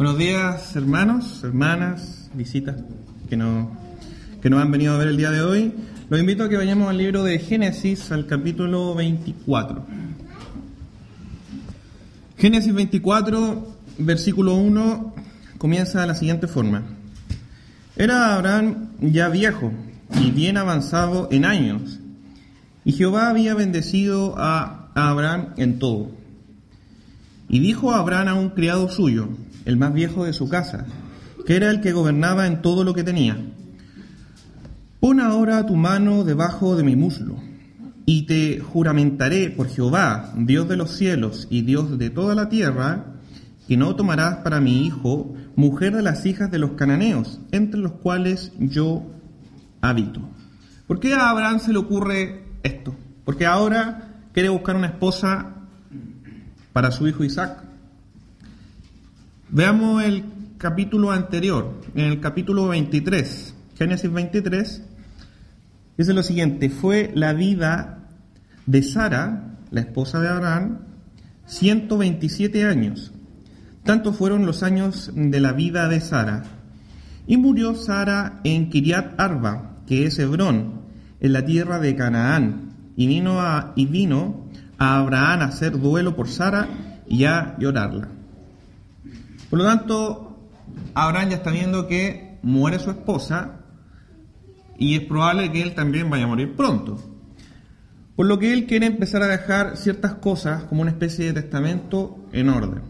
Buenos 0.00 0.16
días, 0.16 0.74
hermanos, 0.76 1.44
hermanas, 1.44 2.30
visitas 2.32 2.74
que, 3.28 3.36
no, 3.36 3.70
que 4.40 4.48
nos 4.48 4.62
han 4.62 4.70
venido 4.70 4.94
a 4.94 4.96
ver 4.96 5.08
el 5.08 5.18
día 5.18 5.30
de 5.30 5.42
hoy. 5.42 5.74
Los 6.08 6.18
invito 6.18 6.44
a 6.44 6.48
que 6.48 6.56
vayamos 6.56 6.88
al 6.88 6.96
libro 6.96 7.22
de 7.22 7.38
Génesis, 7.38 8.10
al 8.10 8.24
capítulo 8.24 8.94
24. 8.94 9.84
Génesis 12.38 12.72
24, 12.72 13.76
versículo 13.98 14.54
1, 14.54 15.14
comienza 15.58 16.00
de 16.00 16.06
la 16.06 16.14
siguiente 16.14 16.46
forma. 16.46 16.82
Era 17.94 18.36
Abraham 18.36 18.92
ya 19.02 19.28
viejo 19.28 19.70
y 20.18 20.30
bien 20.30 20.56
avanzado 20.56 21.28
en 21.30 21.44
años, 21.44 22.00
y 22.86 22.92
Jehová 22.92 23.28
había 23.28 23.52
bendecido 23.52 24.34
a 24.38 24.88
Abraham 24.94 25.48
en 25.58 25.78
todo. 25.78 26.10
Y 27.50 27.58
dijo 27.58 27.92
a 27.92 27.98
Abraham 27.98 28.28
a 28.28 28.34
un 28.34 28.48
criado 28.48 28.88
suyo, 28.88 29.28
el 29.64 29.76
más 29.76 29.92
viejo 29.92 30.24
de 30.24 30.32
su 30.32 30.48
casa, 30.48 30.86
que 31.46 31.56
era 31.56 31.70
el 31.70 31.80
que 31.80 31.92
gobernaba 31.92 32.46
en 32.46 32.62
todo 32.62 32.84
lo 32.84 32.94
que 32.94 33.04
tenía. 33.04 33.36
Pon 35.00 35.20
ahora 35.20 35.66
tu 35.66 35.76
mano 35.76 36.24
debajo 36.24 36.76
de 36.76 36.84
mi 36.84 36.96
muslo, 36.96 37.36
y 38.06 38.26
te 38.26 38.58
juramentaré 38.58 39.50
por 39.50 39.68
Jehová, 39.68 40.32
Dios 40.36 40.68
de 40.68 40.76
los 40.76 40.90
cielos 40.90 41.46
y 41.48 41.62
Dios 41.62 41.96
de 41.96 42.10
toda 42.10 42.34
la 42.34 42.48
tierra, 42.48 43.04
que 43.68 43.76
no 43.76 43.94
tomarás 43.94 44.38
para 44.38 44.60
mi 44.60 44.84
hijo 44.84 45.32
mujer 45.54 45.94
de 45.94 46.02
las 46.02 46.26
hijas 46.26 46.50
de 46.50 46.58
los 46.58 46.72
cananeos, 46.72 47.40
entre 47.52 47.78
los 47.78 47.92
cuales 47.92 48.52
yo 48.58 49.04
habito. 49.80 50.20
¿Por 50.88 50.98
qué 50.98 51.14
a 51.14 51.30
Abraham 51.30 51.60
se 51.60 51.72
le 51.72 51.78
ocurre 51.78 52.42
esto? 52.64 52.96
Porque 53.24 53.46
ahora 53.46 54.24
quiere 54.32 54.48
buscar 54.48 54.74
una 54.74 54.88
esposa 54.88 55.54
para 56.72 56.90
su 56.90 57.06
hijo 57.06 57.22
Isaac. 57.22 57.62
Veamos 59.52 60.04
el 60.04 60.22
capítulo 60.58 61.10
anterior, 61.10 61.80
en 61.96 62.04
el 62.04 62.20
capítulo 62.20 62.68
23, 62.68 63.52
Génesis 63.76 64.12
23, 64.12 64.84
dice 65.98 66.14
lo 66.14 66.22
siguiente, 66.22 66.70
fue 66.70 67.10
la 67.16 67.32
vida 67.32 68.06
de 68.66 68.84
Sara, 68.84 69.56
la 69.72 69.80
esposa 69.80 70.20
de 70.20 70.28
Abraham, 70.28 70.78
127 71.46 72.64
años. 72.64 73.10
Tanto 73.82 74.12
fueron 74.12 74.46
los 74.46 74.62
años 74.62 75.10
de 75.16 75.40
la 75.40 75.52
vida 75.52 75.88
de 75.88 76.00
Sara. 76.00 76.44
Y 77.26 77.36
murió 77.36 77.74
Sara 77.74 78.38
en 78.44 78.70
Kiriat 78.70 79.18
Arba, 79.20 79.78
que 79.84 80.06
es 80.06 80.16
Hebrón, 80.20 80.82
en 81.18 81.32
la 81.32 81.44
tierra 81.44 81.80
de 81.80 81.96
Canaán. 81.96 82.76
Y 82.94 83.08
vino 83.08 83.40
a, 83.40 83.72
y 83.74 83.86
vino 83.86 84.46
a 84.78 84.98
Abraham 84.98 85.40
a 85.40 85.44
hacer 85.46 85.76
duelo 85.76 86.14
por 86.14 86.28
Sara 86.28 86.68
y 87.08 87.24
a 87.24 87.56
llorarla. 87.58 88.19
Por 89.50 89.58
lo 89.58 89.64
tanto, 89.64 90.38
Abraham 90.94 91.30
ya 91.30 91.36
está 91.36 91.50
viendo 91.50 91.88
que 91.88 92.38
muere 92.42 92.78
su 92.78 92.90
esposa 92.90 93.60
y 94.78 94.94
es 94.94 95.02
probable 95.02 95.50
que 95.52 95.60
él 95.60 95.74
también 95.74 96.08
vaya 96.08 96.24
a 96.24 96.28
morir 96.28 96.54
pronto. 96.56 96.98
Por 98.16 98.26
lo 98.26 98.38
que 98.38 98.52
él 98.52 98.66
quiere 98.66 98.86
empezar 98.86 99.22
a 99.22 99.26
dejar 99.26 99.76
ciertas 99.76 100.14
cosas 100.14 100.64
como 100.64 100.82
una 100.82 100.90
especie 100.90 101.26
de 101.26 101.42
testamento 101.42 102.24
en 102.32 102.48
orden. 102.48 102.82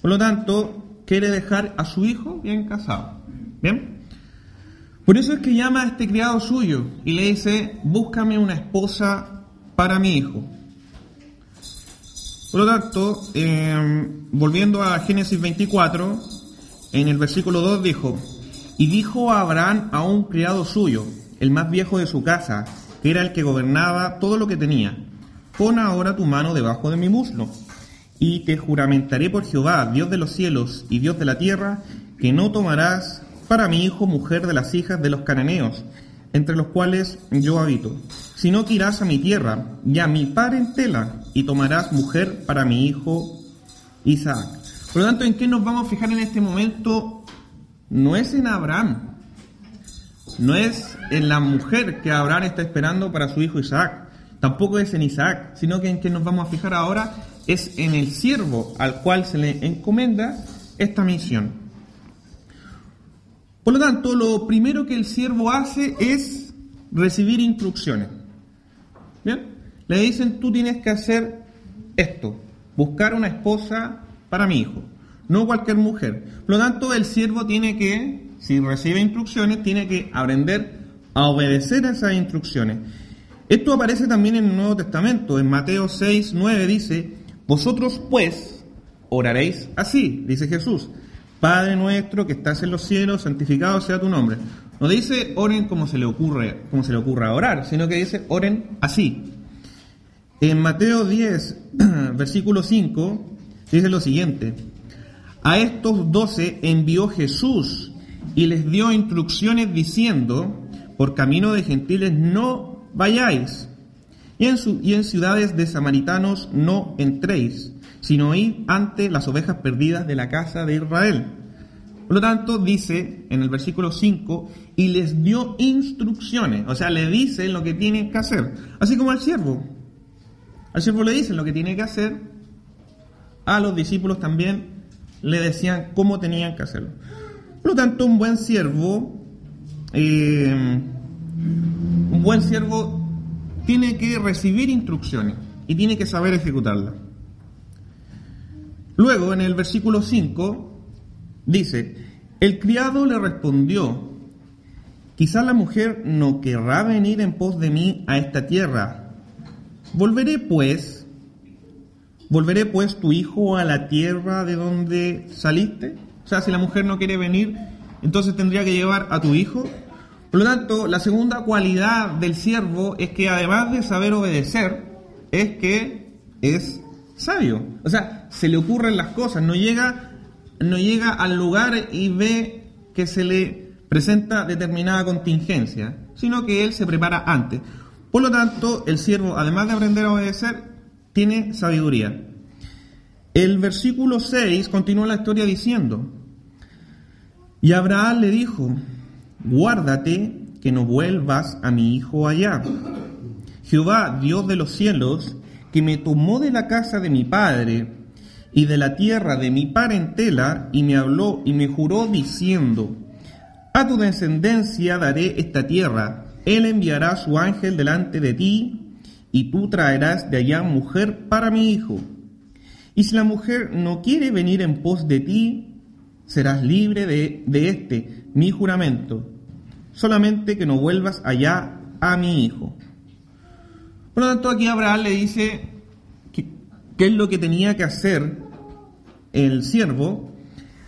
Por 0.00 0.10
lo 0.10 0.18
tanto, 0.18 1.02
quiere 1.06 1.30
dejar 1.30 1.74
a 1.76 1.84
su 1.84 2.04
hijo 2.04 2.40
bien 2.40 2.66
casado. 2.66 3.20
¿Bien? 3.60 3.96
Por 5.04 5.16
eso 5.16 5.34
es 5.34 5.38
que 5.40 5.54
llama 5.54 5.82
a 5.82 5.86
este 5.86 6.08
criado 6.08 6.40
suyo 6.40 6.86
y 7.04 7.12
le 7.12 7.22
dice, 7.22 7.78
búscame 7.84 8.38
una 8.38 8.54
esposa 8.54 9.44
para 9.76 9.98
mi 9.98 10.16
hijo. 10.16 10.42
Por 12.56 12.64
lo 12.64 13.22
em, 13.34 14.30
volviendo 14.32 14.82
a 14.82 14.98
Génesis 15.00 15.38
24, 15.38 16.18
en 16.92 17.08
el 17.08 17.18
versículo 17.18 17.60
2 17.60 17.82
dijo, 17.82 18.18
y 18.78 18.86
dijo 18.86 19.30
a 19.30 19.42
Abraham 19.42 19.90
a 19.92 20.00
un 20.00 20.22
criado 20.22 20.64
suyo, 20.64 21.04
el 21.38 21.50
más 21.50 21.70
viejo 21.70 21.98
de 21.98 22.06
su 22.06 22.24
casa, 22.24 22.64
que 23.02 23.10
era 23.10 23.20
el 23.20 23.34
que 23.34 23.42
gobernaba 23.42 24.18
todo 24.20 24.38
lo 24.38 24.46
que 24.46 24.56
tenía, 24.56 24.96
pon 25.58 25.78
ahora 25.78 26.16
tu 26.16 26.24
mano 26.24 26.54
debajo 26.54 26.90
de 26.90 26.96
mi 26.96 27.10
muslo, 27.10 27.46
y 28.18 28.46
te 28.46 28.56
juramentaré 28.56 29.28
por 29.28 29.44
Jehová, 29.44 29.90
Dios 29.92 30.08
de 30.08 30.16
los 30.16 30.32
cielos 30.32 30.86
y 30.88 31.00
Dios 31.00 31.18
de 31.18 31.26
la 31.26 31.36
tierra, 31.36 31.82
que 32.18 32.32
no 32.32 32.52
tomarás 32.52 33.20
para 33.48 33.68
mi 33.68 33.84
hijo 33.84 34.06
mujer 34.06 34.46
de 34.46 34.54
las 34.54 34.72
hijas 34.72 35.02
de 35.02 35.10
los 35.10 35.20
cananeos, 35.20 35.84
entre 36.36 36.54
los 36.54 36.66
cuales 36.68 37.18
yo 37.30 37.58
habito, 37.58 37.96
sino 38.34 38.66
que 38.66 38.74
irás 38.74 39.00
a 39.00 39.06
mi 39.06 39.18
tierra 39.18 39.64
y 39.86 39.98
a 40.00 40.06
mi 40.06 40.26
parentela, 40.26 41.14
y 41.32 41.44
tomarás 41.44 41.92
mujer 41.92 42.44
para 42.44 42.66
mi 42.66 42.86
hijo 42.86 43.40
Isaac. 44.04 44.46
Por 44.92 45.02
lo 45.02 45.08
tanto, 45.08 45.24
¿en 45.24 45.34
qué 45.34 45.48
nos 45.48 45.64
vamos 45.64 45.86
a 45.86 45.90
fijar 45.90 46.12
en 46.12 46.18
este 46.18 46.40
momento? 46.40 47.24
No 47.88 48.16
es 48.16 48.34
en 48.34 48.46
Abraham, 48.46 49.14
no 50.38 50.54
es 50.54 50.98
en 51.10 51.28
la 51.28 51.40
mujer 51.40 52.02
que 52.02 52.12
Abraham 52.12 52.44
está 52.44 52.62
esperando 52.62 53.10
para 53.12 53.32
su 53.32 53.40
hijo 53.40 53.58
Isaac, 53.58 54.08
tampoco 54.38 54.78
es 54.78 54.92
en 54.92 55.02
Isaac, 55.02 55.56
sino 55.56 55.80
que 55.80 55.88
en 55.88 56.00
qué 56.00 56.10
nos 56.10 56.22
vamos 56.22 56.46
a 56.46 56.50
fijar 56.50 56.74
ahora 56.74 57.14
es 57.46 57.78
en 57.78 57.94
el 57.94 58.10
siervo 58.10 58.74
al 58.78 59.00
cual 59.00 59.24
se 59.24 59.38
le 59.38 59.64
encomienda 59.64 60.44
esta 60.76 61.02
misión. 61.02 61.65
Por 63.66 63.74
lo 63.74 63.80
tanto, 63.80 64.14
lo 64.14 64.46
primero 64.46 64.86
que 64.86 64.94
el 64.94 65.04
siervo 65.04 65.50
hace 65.50 65.96
es 65.98 66.54
recibir 66.92 67.40
instrucciones. 67.40 68.06
¿Bien? 69.24 69.56
Le 69.88 69.98
dicen, 70.02 70.38
tú 70.38 70.52
tienes 70.52 70.76
que 70.84 70.90
hacer 70.90 71.42
esto, 71.96 72.40
buscar 72.76 73.12
una 73.12 73.26
esposa 73.26 74.04
para 74.28 74.46
mi 74.46 74.60
hijo, 74.60 74.84
no 75.26 75.46
cualquier 75.46 75.78
mujer. 75.78 76.44
Por 76.46 76.54
lo 76.54 76.58
tanto, 76.58 76.94
el 76.94 77.04
siervo 77.04 77.44
tiene 77.44 77.76
que, 77.76 78.28
si 78.38 78.60
recibe 78.60 79.00
instrucciones, 79.00 79.64
tiene 79.64 79.88
que 79.88 80.10
aprender 80.12 80.78
a 81.12 81.26
obedecer 81.26 81.84
esas 81.86 82.12
instrucciones. 82.12 82.78
Esto 83.48 83.72
aparece 83.72 84.06
también 84.06 84.36
en 84.36 84.44
el 84.44 84.56
Nuevo 84.56 84.76
Testamento. 84.76 85.40
En 85.40 85.50
Mateo 85.50 85.88
6, 85.88 86.34
9 86.34 86.68
dice, 86.68 87.14
vosotros 87.48 88.00
pues 88.10 88.64
oraréis 89.08 89.68
así, 89.74 90.22
dice 90.24 90.46
Jesús. 90.46 90.88
Padre 91.40 91.76
nuestro 91.76 92.26
que 92.26 92.32
estás 92.32 92.62
en 92.62 92.70
los 92.70 92.82
cielos, 92.82 93.22
santificado 93.22 93.80
sea 93.80 94.00
tu 94.00 94.08
nombre. 94.08 94.38
No 94.80 94.88
dice 94.88 95.32
oren 95.36 95.68
como 95.68 95.86
se 95.86 95.98
le 95.98 96.04
ocurre, 96.04 96.62
como 96.70 96.82
se 96.82 96.92
le 96.92 96.98
ocurra 96.98 97.32
orar, 97.32 97.66
sino 97.66 97.88
que 97.88 97.96
dice 97.96 98.24
oren 98.28 98.78
así. 98.80 99.32
En 100.40 100.60
Mateo 100.60 101.04
10, 101.04 101.58
versículo 102.14 102.62
5, 102.62 103.36
dice 103.70 103.88
lo 103.88 104.00
siguiente. 104.00 104.54
A 105.42 105.58
estos 105.58 106.10
doce 106.10 106.58
envió 106.62 107.08
Jesús 107.08 107.92
y 108.34 108.46
les 108.46 108.70
dio 108.70 108.92
instrucciones 108.92 109.72
diciendo, 109.72 110.68
por 110.96 111.14
camino 111.14 111.52
de 111.52 111.62
gentiles 111.62 112.12
no 112.12 112.84
vayáis, 112.94 113.68
y 114.38 114.46
en, 114.46 114.56
y 114.82 114.94
en 114.94 115.04
ciudades 115.04 115.56
de 115.56 115.66
samaritanos 115.66 116.50
no 116.52 116.94
entréis, 116.98 117.72
sino 118.00 118.34
id 118.34 118.64
ante 118.68 119.10
las 119.10 119.28
ovejas 119.28 119.56
perdidas 119.56 120.06
de 120.06 120.16
la 120.16 120.28
casa 120.28 120.66
de 120.66 120.76
Israel. 120.76 121.26
Por 122.06 122.14
lo 122.14 122.20
tanto, 122.20 122.58
dice 122.58 123.26
en 123.30 123.42
el 123.42 123.48
versículo 123.48 123.90
5, 123.90 124.50
y 124.76 124.88
les 124.88 125.24
dio 125.24 125.56
instrucciones, 125.58 126.64
o 126.68 126.74
sea, 126.74 126.90
le 126.90 127.08
dice 127.08 127.48
lo 127.48 127.64
que 127.64 127.74
tienen 127.74 128.10
que 128.12 128.18
hacer, 128.18 128.54
así 128.78 128.96
como 128.96 129.10
al 129.10 129.20
siervo. 129.20 129.64
Al 130.72 130.82
siervo 130.82 131.02
le 131.02 131.12
dicen 131.12 131.36
lo 131.36 131.44
que 131.44 131.52
tiene 131.52 131.74
que 131.74 131.82
hacer, 131.82 132.20
a 133.44 133.60
los 133.60 133.74
discípulos 133.74 134.20
también 134.20 134.84
le 135.22 135.40
decían 135.40 135.92
cómo 135.94 136.20
tenían 136.20 136.54
que 136.54 136.62
hacerlo. 136.62 136.90
Por 137.62 137.72
lo 137.72 137.76
tanto, 137.76 138.04
un 138.04 138.18
buen 138.18 138.36
siervo, 138.36 139.24
eh, 139.92 140.52
un 142.12 142.22
buen 142.22 142.42
siervo 142.42 143.05
tiene 143.66 143.96
que 143.96 144.18
recibir 144.18 144.70
instrucciones 144.70 145.34
y 145.66 145.74
tiene 145.74 145.98
que 145.98 146.06
saber 146.06 146.34
ejecutarlas. 146.34 146.94
Luego, 148.96 149.34
en 149.34 149.42
el 149.42 149.54
versículo 149.54 150.00
5, 150.00 150.80
dice, 151.44 151.96
el 152.40 152.58
criado 152.58 153.04
le 153.04 153.18
respondió, 153.18 154.10
quizá 155.16 155.42
la 155.42 155.52
mujer 155.52 156.02
no 156.06 156.40
querrá 156.40 156.82
venir 156.82 157.20
en 157.20 157.34
pos 157.34 157.58
de 157.58 157.70
mí 157.70 158.04
a 158.06 158.16
esta 158.16 158.46
tierra 158.46 159.06
Volveré 159.92 160.38
pues, 160.38 161.06
volveré 162.28 162.66
pues 162.66 163.00
tu 163.00 163.12
hijo 163.12 163.56
a 163.56 163.64
la 163.64 163.88
tierra 163.88 164.44
de 164.44 164.54
donde 164.54 165.26
saliste. 165.30 165.96
O 166.24 166.28
sea, 166.28 166.42
si 166.42 166.50
la 166.50 166.58
mujer 166.58 166.84
no 166.84 166.98
quiere 166.98 167.16
venir, 167.16 167.56
entonces 168.02 168.36
tendría 168.36 168.62
que 168.62 168.74
llevar 168.74 169.08
a 169.10 169.20
tu 169.20 169.34
hijo. 169.34 169.64
Por 170.36 170.44
lo 170.44 170.50
tanto, 170.50 170.86
la 170.86 171.00
segunda 171.00 171.44
cualidad 171.44 172.10
del 172.10 172.34
siervo 172.34 172.94
es 172.98 173.08
que 173.08 173.30
además 173.30 173.72
de 173.72 173.82
saber 173.82 174.12
obedecer, 174.12 174.84
es 175.32 175.56
que 175.56 176.12
es 176.42 176.82
sabio. 177.16 177.66
O 177.84 177.88
sea, 177.88 178.28
se 178.30 178.46
le 178.50 178.58
ocurren 178.58 178.98
las 178.98 179.14
cosas, 179.14 179.42
no 179.42 179.54
llega, 179.54 180.10
no 180.60 180.76
llega 180.76 181.08
al 181.08 181.36
lugar 181.38 181.88
y 181.90 182.10
ve 182.10 182.70
que 182.94 183.06
se 183.06 183.24
le 183.24 183.72
presenta 183.88 184.44
determinada 184.44 185.06
contingencia, 185.06 185.96
sino 186.16 186.44
que 186.44 186.64
él 186.64 186.74
se 186.74 186.86
prepara 186.86 187.24
antes. 187.26 187.62
Por 188.10 188.20
lo 188.20 188.30
tanto, 188.30 188.84
el 188.86 188.98
siervo, 188.98 189.38
además 189.38 189.68
de 189.68 189.72
aprender 189.72 190.04
a 190.04 190.12
obedecer, 190.12 190.64
tiene 191.14 191.54
sabiduría. 191.54 192.26
El 193.32 193.56
versículo 193.56 194.20
6 194.20 194.68
continúa 194.68 195.06
la 195.06 195.14
historia 195.14 195.46
diciendo, 195.46 196.12
y 197.62 197.72
Abraham 197.72 198.20
le 198.20 198.30
dijo, 198.30 198.76
guárdate 199.46 200.46
que 200.60 200.72
no 200.72 200.84
vuelvas 200.84 201.58
a 201.62 201.70
mi 201.70 201.94
hijo 201.94 202.28
allá. 202.28 202.62
Jehová, 203.64 204.18
Dios 204.20 204.46
de 204.46 204.56
los 204.56 204.72
cielos, 204.72 205.36
que 205.72 205.82
me 205.82 205.96
tomó 205.96 206.38
de 206.38 206.50
la 206.50 206.68
casa 206.68 207.00
de 207.00 207.10
mi 207.10 207.24
padre 207.24 207.92
y 208.52 208.66
de 208.66 208.78
la 208.78 208.96
tierra 208.96 209.36
de 209.36 209.50
mi 209.50 209.66
parentela, 209.66 210.68
y 210.72 210.82
me 210.82 210.96
habló 210.96 211.42
y 211.44 211.52
me 211.52 211.68
juró 211.68 212.06
diciendo, 212.06 212.96
a 213.74 213.86
tu 213.86 213.96
descendencia 213.96 214.98
daré 214.98 215.38
esta 215.38 215.66
tierra, 215.66 216.24
él 216.46 216.64
enviará 216.64 217.16
su 217.16 217.38
ángel 217.38 217.76
delante 217.76 218.20
de 218.20 218.34
ti, 218.34 218.98
y 219.32 219.50
tú 219.50 219.68
traerás 219.68 220.30
de 220.30 220.38
allá 220.38 220.62
mujer 220.62 221.28
para 221.28 221.50
mi 221.50 221.70
hijo. 221.72 222.00
Y 222.94 223.04
si 223.04 223.14
la 223.14 223.24
mujer 223.24 223.72
no 223.74 224.00
quiere 224.00 224.30
venir 224.30 224.62
en 224.62 224.82
pos 224.82 225.06
de 225.06 225.20
ti, 225.20 225.74
serás 226.24 226.62
libre 226.62 227.04
de, 227.04 227.44
de 227.46 227.68
este, 227.68 228.24
mi 228.32 228.50
juramento, 228.50 229.35
solamente 229.96 230.58
que 230.58 230.66
no 230.66 230.76
vuelvas 230.76 231.22
allá 231.24 231.80
a 232.00 232.16
mi 232.18 232.44
hijo. 232.44 232.76
Por 234.12 234.22
lo 234.22 234.28
tanto, 234.28 234.50
aquí 234.50 234.66
Abraham 234.66 235.00
le 235.02 235.10
dice 235.10 235.68
qué 236.32 237.06
es 237.06 237.12
lo 237.12 237.28
que 237.28 237.38
tenía 237.38 237.76
que 237.76 237.84
hacer 237.84 238.42
el 239.32 239.64
siervo. 239.64 240.32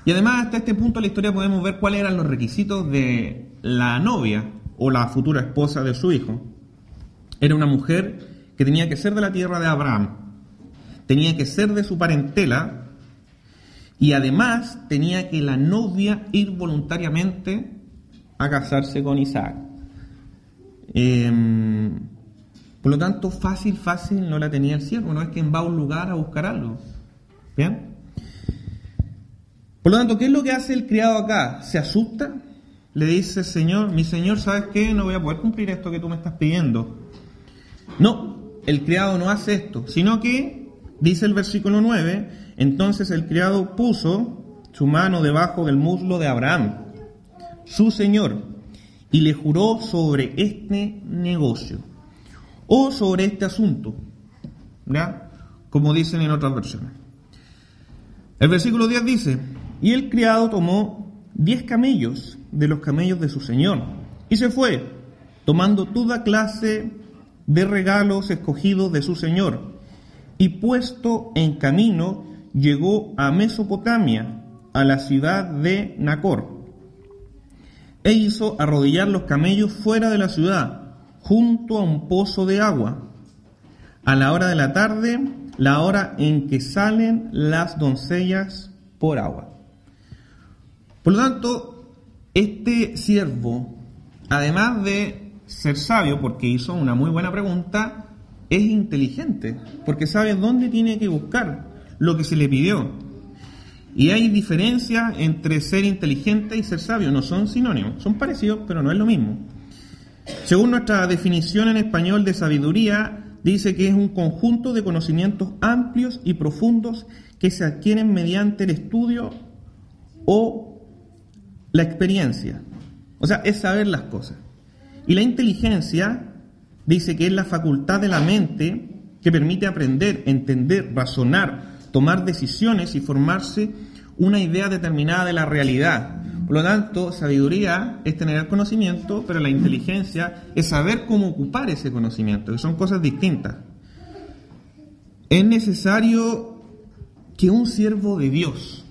Y 0.05 0.13
además, 0.13 0.45
hasta 0.45 0.59
este 0.59 0.75
punto 0.75 1.01
de 1.01 1.03
la 1.03 1.07
historia 1.09 1.33
podemos 1.33 1.63
ver 1.63 1.79
cuáles 1.79 2.01
eran 2.01 2.17
los 2.17 2.27
requisitos 2.27 2.91
de 2.91 3.51
la 3.63 3.99
novia 3.99 4.51
o 4.77 4.91
la 4.91 5.09
futura 5.09 5.41
esposa 5.41 5.83
de 5.83 5.95
su 5.95 6.13
hijo. 6.13 6.43
Era 7.41 7.55
una 7.55 7.67
mujer 7.67 8.53
que 8.59 8.65
tenía 8.65 8.91
que 8.91 8.97
ser 8.97 9.15
de 9.15 9.23
la 9.23 9.33
tierra 9.33 9.59
de 9.59 9.67
Abraham, 9.67 10.17
tenía 11.07 11.37
que 11.37 11.47
ser 11.47 11.73
de 11.73 11.85
su 11.85 11.97
parentela 11.97 12.89
y 13.99 14.13
además 14.13 14.87
tenía 14.89 15.31
que 15.31 15.41
la 15.41 15.57
novia 15.57 16.27
ir 16.33 16.51
voluntariamente 16.51 17.78
a 18.39 18.49
casarse 18.49 19.03
con 19.03 19.19
Isaac. 19.19 19.55
Em, 20.95 21.99
por 22.81 22.93
lo 22.93 22.99
tanto, 22.99 23.31
fácil, 23.31 23.77
fácil 23.77 24.29
no 24.29 24.39
la 24.39 24.51
tenía 24.51 24.77
el 24.77 24.83
siervo, 24.83 25.13
no 25.13 25.21
es 25.21 25.29
quien 25.29 25.53
va 25.53 25.59
a 25.59 25.65
un 25.65 25.77
lugar 25.77 26.11
a 26.11 26.15
buscar 26.15 26.47
algo. 26.47 26.79
¿Bien? 27.57 27.97
Por 29.83 29.93
lo 29.93 29.99
tanto, 29.99 30.19
¿qué 30.19 30.27
es 30.27 30.31
lo 30.31 30.43
que 30.43 30.53
hace 30.53 30.73
el 30.75 30.87
criado 30.87 31.19
acá? 31.19 31.63
¿Se 31.63 31.79
asusta? 31.79 32.35
Le 32.95 33.07
dice, 33.07 33.45
Señor, 33.45 33.91
mi 33.91 34.05
Señor, 34.05 34.39
¿sabes 34.39 34.67
qué? 34.73 34.93
No 34.95 35.05
voy 35.05 35.15
a 35.15 35.23
poder 35.23 35.39
cumplir 35.39 35.71
esto 35.71 35.91
que 35.91 36.01
tú 36.01 36.09
me 36.09 36.17
estás 36.17 36.35
pidiendo. 36.35 36.99
No, 37.99 38.39
el 38.67 38.85
criado 38.85 39.19
no 39.19 39.31
hace 39.31 39.55
esto, 39.55 39.87
sino 39.89 40.21
que, 40.21 40.69
dice 41.01 41.27
el 41.27 41.35
versículo 41.35 41.81
9, 41.81 42.55
entonces 42.57 43.11
el 43.11 43.27
criado 43.27 43.77
puso 43.77 44.63
su 44.73 44.87
mano 44.87 45.23
debajo 45.23 45.65
del 45.65 45.77
muslo 45.77 46.19
de 46.19 46.27
Abraham, 46.27 46.88
su 47.69 47.91
Señor, 47.91 48.45
y 49.11 49.21
le 49.21 49.33
juró 49.33 49.81
sobre 49.81 50.35
este 50.37 51.01
negocio 51.05 51.79
o 52.67 52.91
sobre 52.91 53.25
este 53.25 53.45
asunto. 53.45 53.95
Como 55.71 55.93
dicen 55.93 56.23
en 56.23 56.31
otras 56.31 56.55
versiones. 56.55 56.93
El 58.39 58.49
versículo 58.49 58.87
10 58.87 59.05
dice, 59.05 59.39
y 59.83 59.93
el 59.93 60.09
criado 60.09 60.49
tomó 60.49 61.13
diez 61.35 61.63
camellos 61.65 62.39
de 62.53 62.69
los 62.69 62.81
camellos 62.81 63.21
de 63.21 63.29
su 63.29 63.41
señor 63.41 63.83
y 64.29 64.37
se 64.37 64.51
fue, 64.51 64.93
tomando 65.45 65.87
toda 65.87 66.23
clase 66.23 66.91
de 67.47 67.65
regalos 67.65 68.31
escogidos 68.31 68.93
de 68.93 69.03
su 69.03 69.17
señor, 69.17 69.79
y 70.37 70.61
puesto 70.61 71.33
en 71.35 71.57
camino 71.57 72.25
llegó 72.55 73.15
a 73.17 73.31
Mesopotamia, 73.33 74.45
a 74.73 74.85
la 74.85 74.99
ciudad 74.99 75.45
de 75.45 75.97
Nacor, 75.99 76.58
e 78.09 78.15
hizo 78.15 78.57
arrodillar 78.59 79.07
los 79.07 79.25
camellos 79.25 79.71
fuera 79.71 80.09
de 80.09 80.17
la 80.17 80.31
ciudad, 80.31 80.95
junto 81.21 81.77
a 81.77 81.83
un 81.83 82.09
pozo 82.09 82.47
de 82.47 82.59
agua, 82.59 83.03
a 84.03 84.17
la 84.17 84.33
hora 84.33 84.47
de 84.47 84.55
la 84.55 84.73
tarde, 84.73 85.21
la 85.59 85.81
hora 85.81 86.15
en 86.17 86.49
que 86.49 86.59
salen 86.63 87.29
las 87.33 87.79
doncellas 87.79 88.71
por 88.99 89.19
agua. 89.19 89.51
Por 91.03 91.13
lo 91.13 91.19
tanto, 91.19 91.93
este 92.33 92.97
siervo, 92.97 93.77
además 94.31 94.83
de 94.85 95.35
ser 95.45 95.77
sabio, 95.77 96.19
porque 96.19 96.47
hizo 96.47 96.73
una 96.73 96.95
muy 96.95 97.11
buena 97.11 97.31
pregunta, 97.31 98.07
es 98.49 98.63
inteligente, 98.63 99.61
porque 99.85 100.07
sabe 100.07 100.35
dónde 100.35 100.71
tiene 100.71 100.99
que 100.99 101.09
buscar 101.09 101.67
lo 101.99 102.17
que 102.17 102.25
se 102.25 102.37
le 102.37 102.49
pidió. 102.49 102.91
Y 103.95 104.11
hay 104.11 104.29
diferencia 104.29 105.13
entre 105.17 105.61
ser 105.61 105.85
inteligente 105.85 106.57
y 106.57 106.63
ser 106.63 106.79
sabio, 106.79 107.11
no 107.11 107.23
son 107.23 107.49
sinónimos, 107.49 108.03
son 108.03 108.15
parecidos, 108.15 108.61
pero 108.67 108.83
no 108.83 108.93
es 108.93 108.99
lo 108.99 109.07
mismo. 109.07 109.39
Según 110.45 110.71
nuestra 110.71 111.07
definición 111.07 111.69
en 111.69 111.79
español 111.79 112.25
de 112.25 112.35
sabiduría, 112.35 113.25
dice 113.43 113.75
que 113.75 113.89
es 113.89 113.95
un 113.95 114.09
conjunto 114.09 114.73
de 114.73 114.85
conocimientos 114.85 115.51
amplios 115.61 116.21
y 116.25 116.35
profundos 116.35 117.07
que 117.39 117.51
se 117.51 117.65
adquieren 117.65 118.13
mediante 118.13 118.65
el 118.65 118.71
estudio 118.71 119.31
o 120.25 120.83
la 121.73 121.83
experiencia. 121.83 122.63
O 123.19 123.27
sea, 123.27 123.39
es 123.39 123.61
saber 123.61 123.87
las 123.87 124.03
cosas. 124.03 124.37
Y 125.07 125.15
la 125.15 125.23
inteligencia 125.23 126.35
dice 126.87 127.17
que 127.17 127.27
es 127.27 127.33
la 127.33 127.45
facultad 127.45 128.01
de 128.01 128.09
la 128.09 128.21
mente 128.21 128.89
que 129.23 129.33
permite 129.33 129.67
aprender, 129.67 130.23
entender, 130.27 130.93
razonar, 130.95 131.68
tomar 131.91 132.25
decisiones 132.25 132.95
y 132.95 133.01
formarse 133.01 133.73
una 134.17 134.41
idea 134.41 134.69
determinada 134.69 135.25
de 135.25 135.33
la 135.33 135.47
realidad. 135.47 136.23
Por 136.47 136.57
lo 136.57 136.63
tanto, 136.63 137.13
sabiduría 137.13 138.01
es 138.05 138.17
tener 138.17 138.37
el 138.37 138.49
conocimiento, 138.49 139.25
pero 139.27 139.39
la 139.39 139.51
inteligencia 139.51 140.45
es 140.55 140.69
saber 140.69 141.07
cómo 141.07 141.29
ocupar 141.29 141.71
ese 141.71 141.93
conocimiento, 141.93 142.53
que 142.53 142.59
son 142.59 142.77
cosas 142.77 143.03
distintas. 143.03 143.57
Es 145.29 145.45
necesario 145.45 146.63
que 147.37 147.51
un 147.51 147.67
siervo 147.67 148.19
de 148.19 148.31
Dios, 148.31 148.85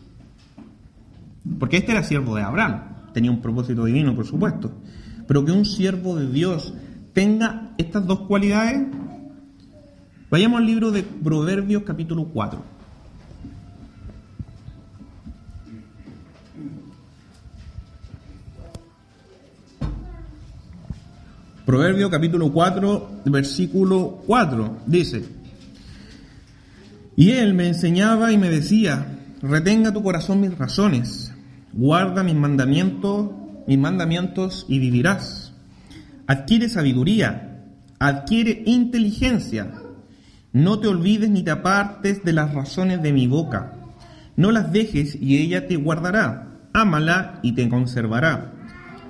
porque 1.60 1.78
este 1.78 1.94
era 1.94 2.04
siervo 2.04 2.36
de 2.36 2.44
Abraham, 2.44 3.12
tenía 3.14 3.32
un 3.32 3.42
propósito 3.42 3.86
divino, 3.86 4.16
por 4.16 4.28
supuesto. 4.28 4.72
Pero 5.28 5.44
que 5.44 5.52
un 5.52 5.66
siervo 5.66 6.16
de 6.16 6.32
Dios 6.32 6.74
tenga 7.14 7.74
estas 7.80 8.06
dos 8.06 8.22
cualidades. 8.22 8.88
Vayamos 10.30 10.60
al 10.60 10.68
libro 10.68 10.92
de 10.92 11.02
Proverbios 11.02 11.82
capítulo 11.84 12.26
4. 12.26 12.77
Proverbio 21.68 22.10
capítulo 22.10 22.50
4, 22.54 23.24
versículo 23.26 24.24
4, 24.26 24.78
dice, 24.86 25.26
y 27.18 27.32
él 27.32 27.54
me 27.56 27.68
enseñaba 27.68 28.32
y 28.32 28.38
me 28.38 28.50
decía, 28.50 29.06
retenga 29.42 29.92
tu 29.92 30.02
corazón 30.02 30.40
mis 30.40 30.58
razones, 30.58 31.34
Guarda 31.74 32.24
mis 32.24 32.36
mandamientos, 32.36 33.32
mis 33.68 33.78
mandamientos 33.78 34.66
y 34.70 34.80
vivirás. 34.80 35.54
Adquiere 36.26 36.70
sabiduría, 36.70 37.66
adquiere 38.00 38.64
inteligencia. 38.66 39.74
No 40.54 40.80
te 40.80 40.88
olvides 40.88 41.30
ni 41.30 41.44
te 41.44 41.52
apartes 41.52 42.24
de 42.24 42.32
las 42.32 42.54
razones 42.54 43.04
de 43.04 43.12
mi 43.12 43.28
boca. 43.28 43.74
No 44.38 44.54
las 44.54 44.72
dejes 44.72 45.22
y 45.22 45.38
ella 45.40 45.68
te 45.68 45.76
guardará. 45.76 46.48
Ámala 46.72 47.42
y 47.44 47.52
te 47.52 47.68
conservará. 47.68 48.54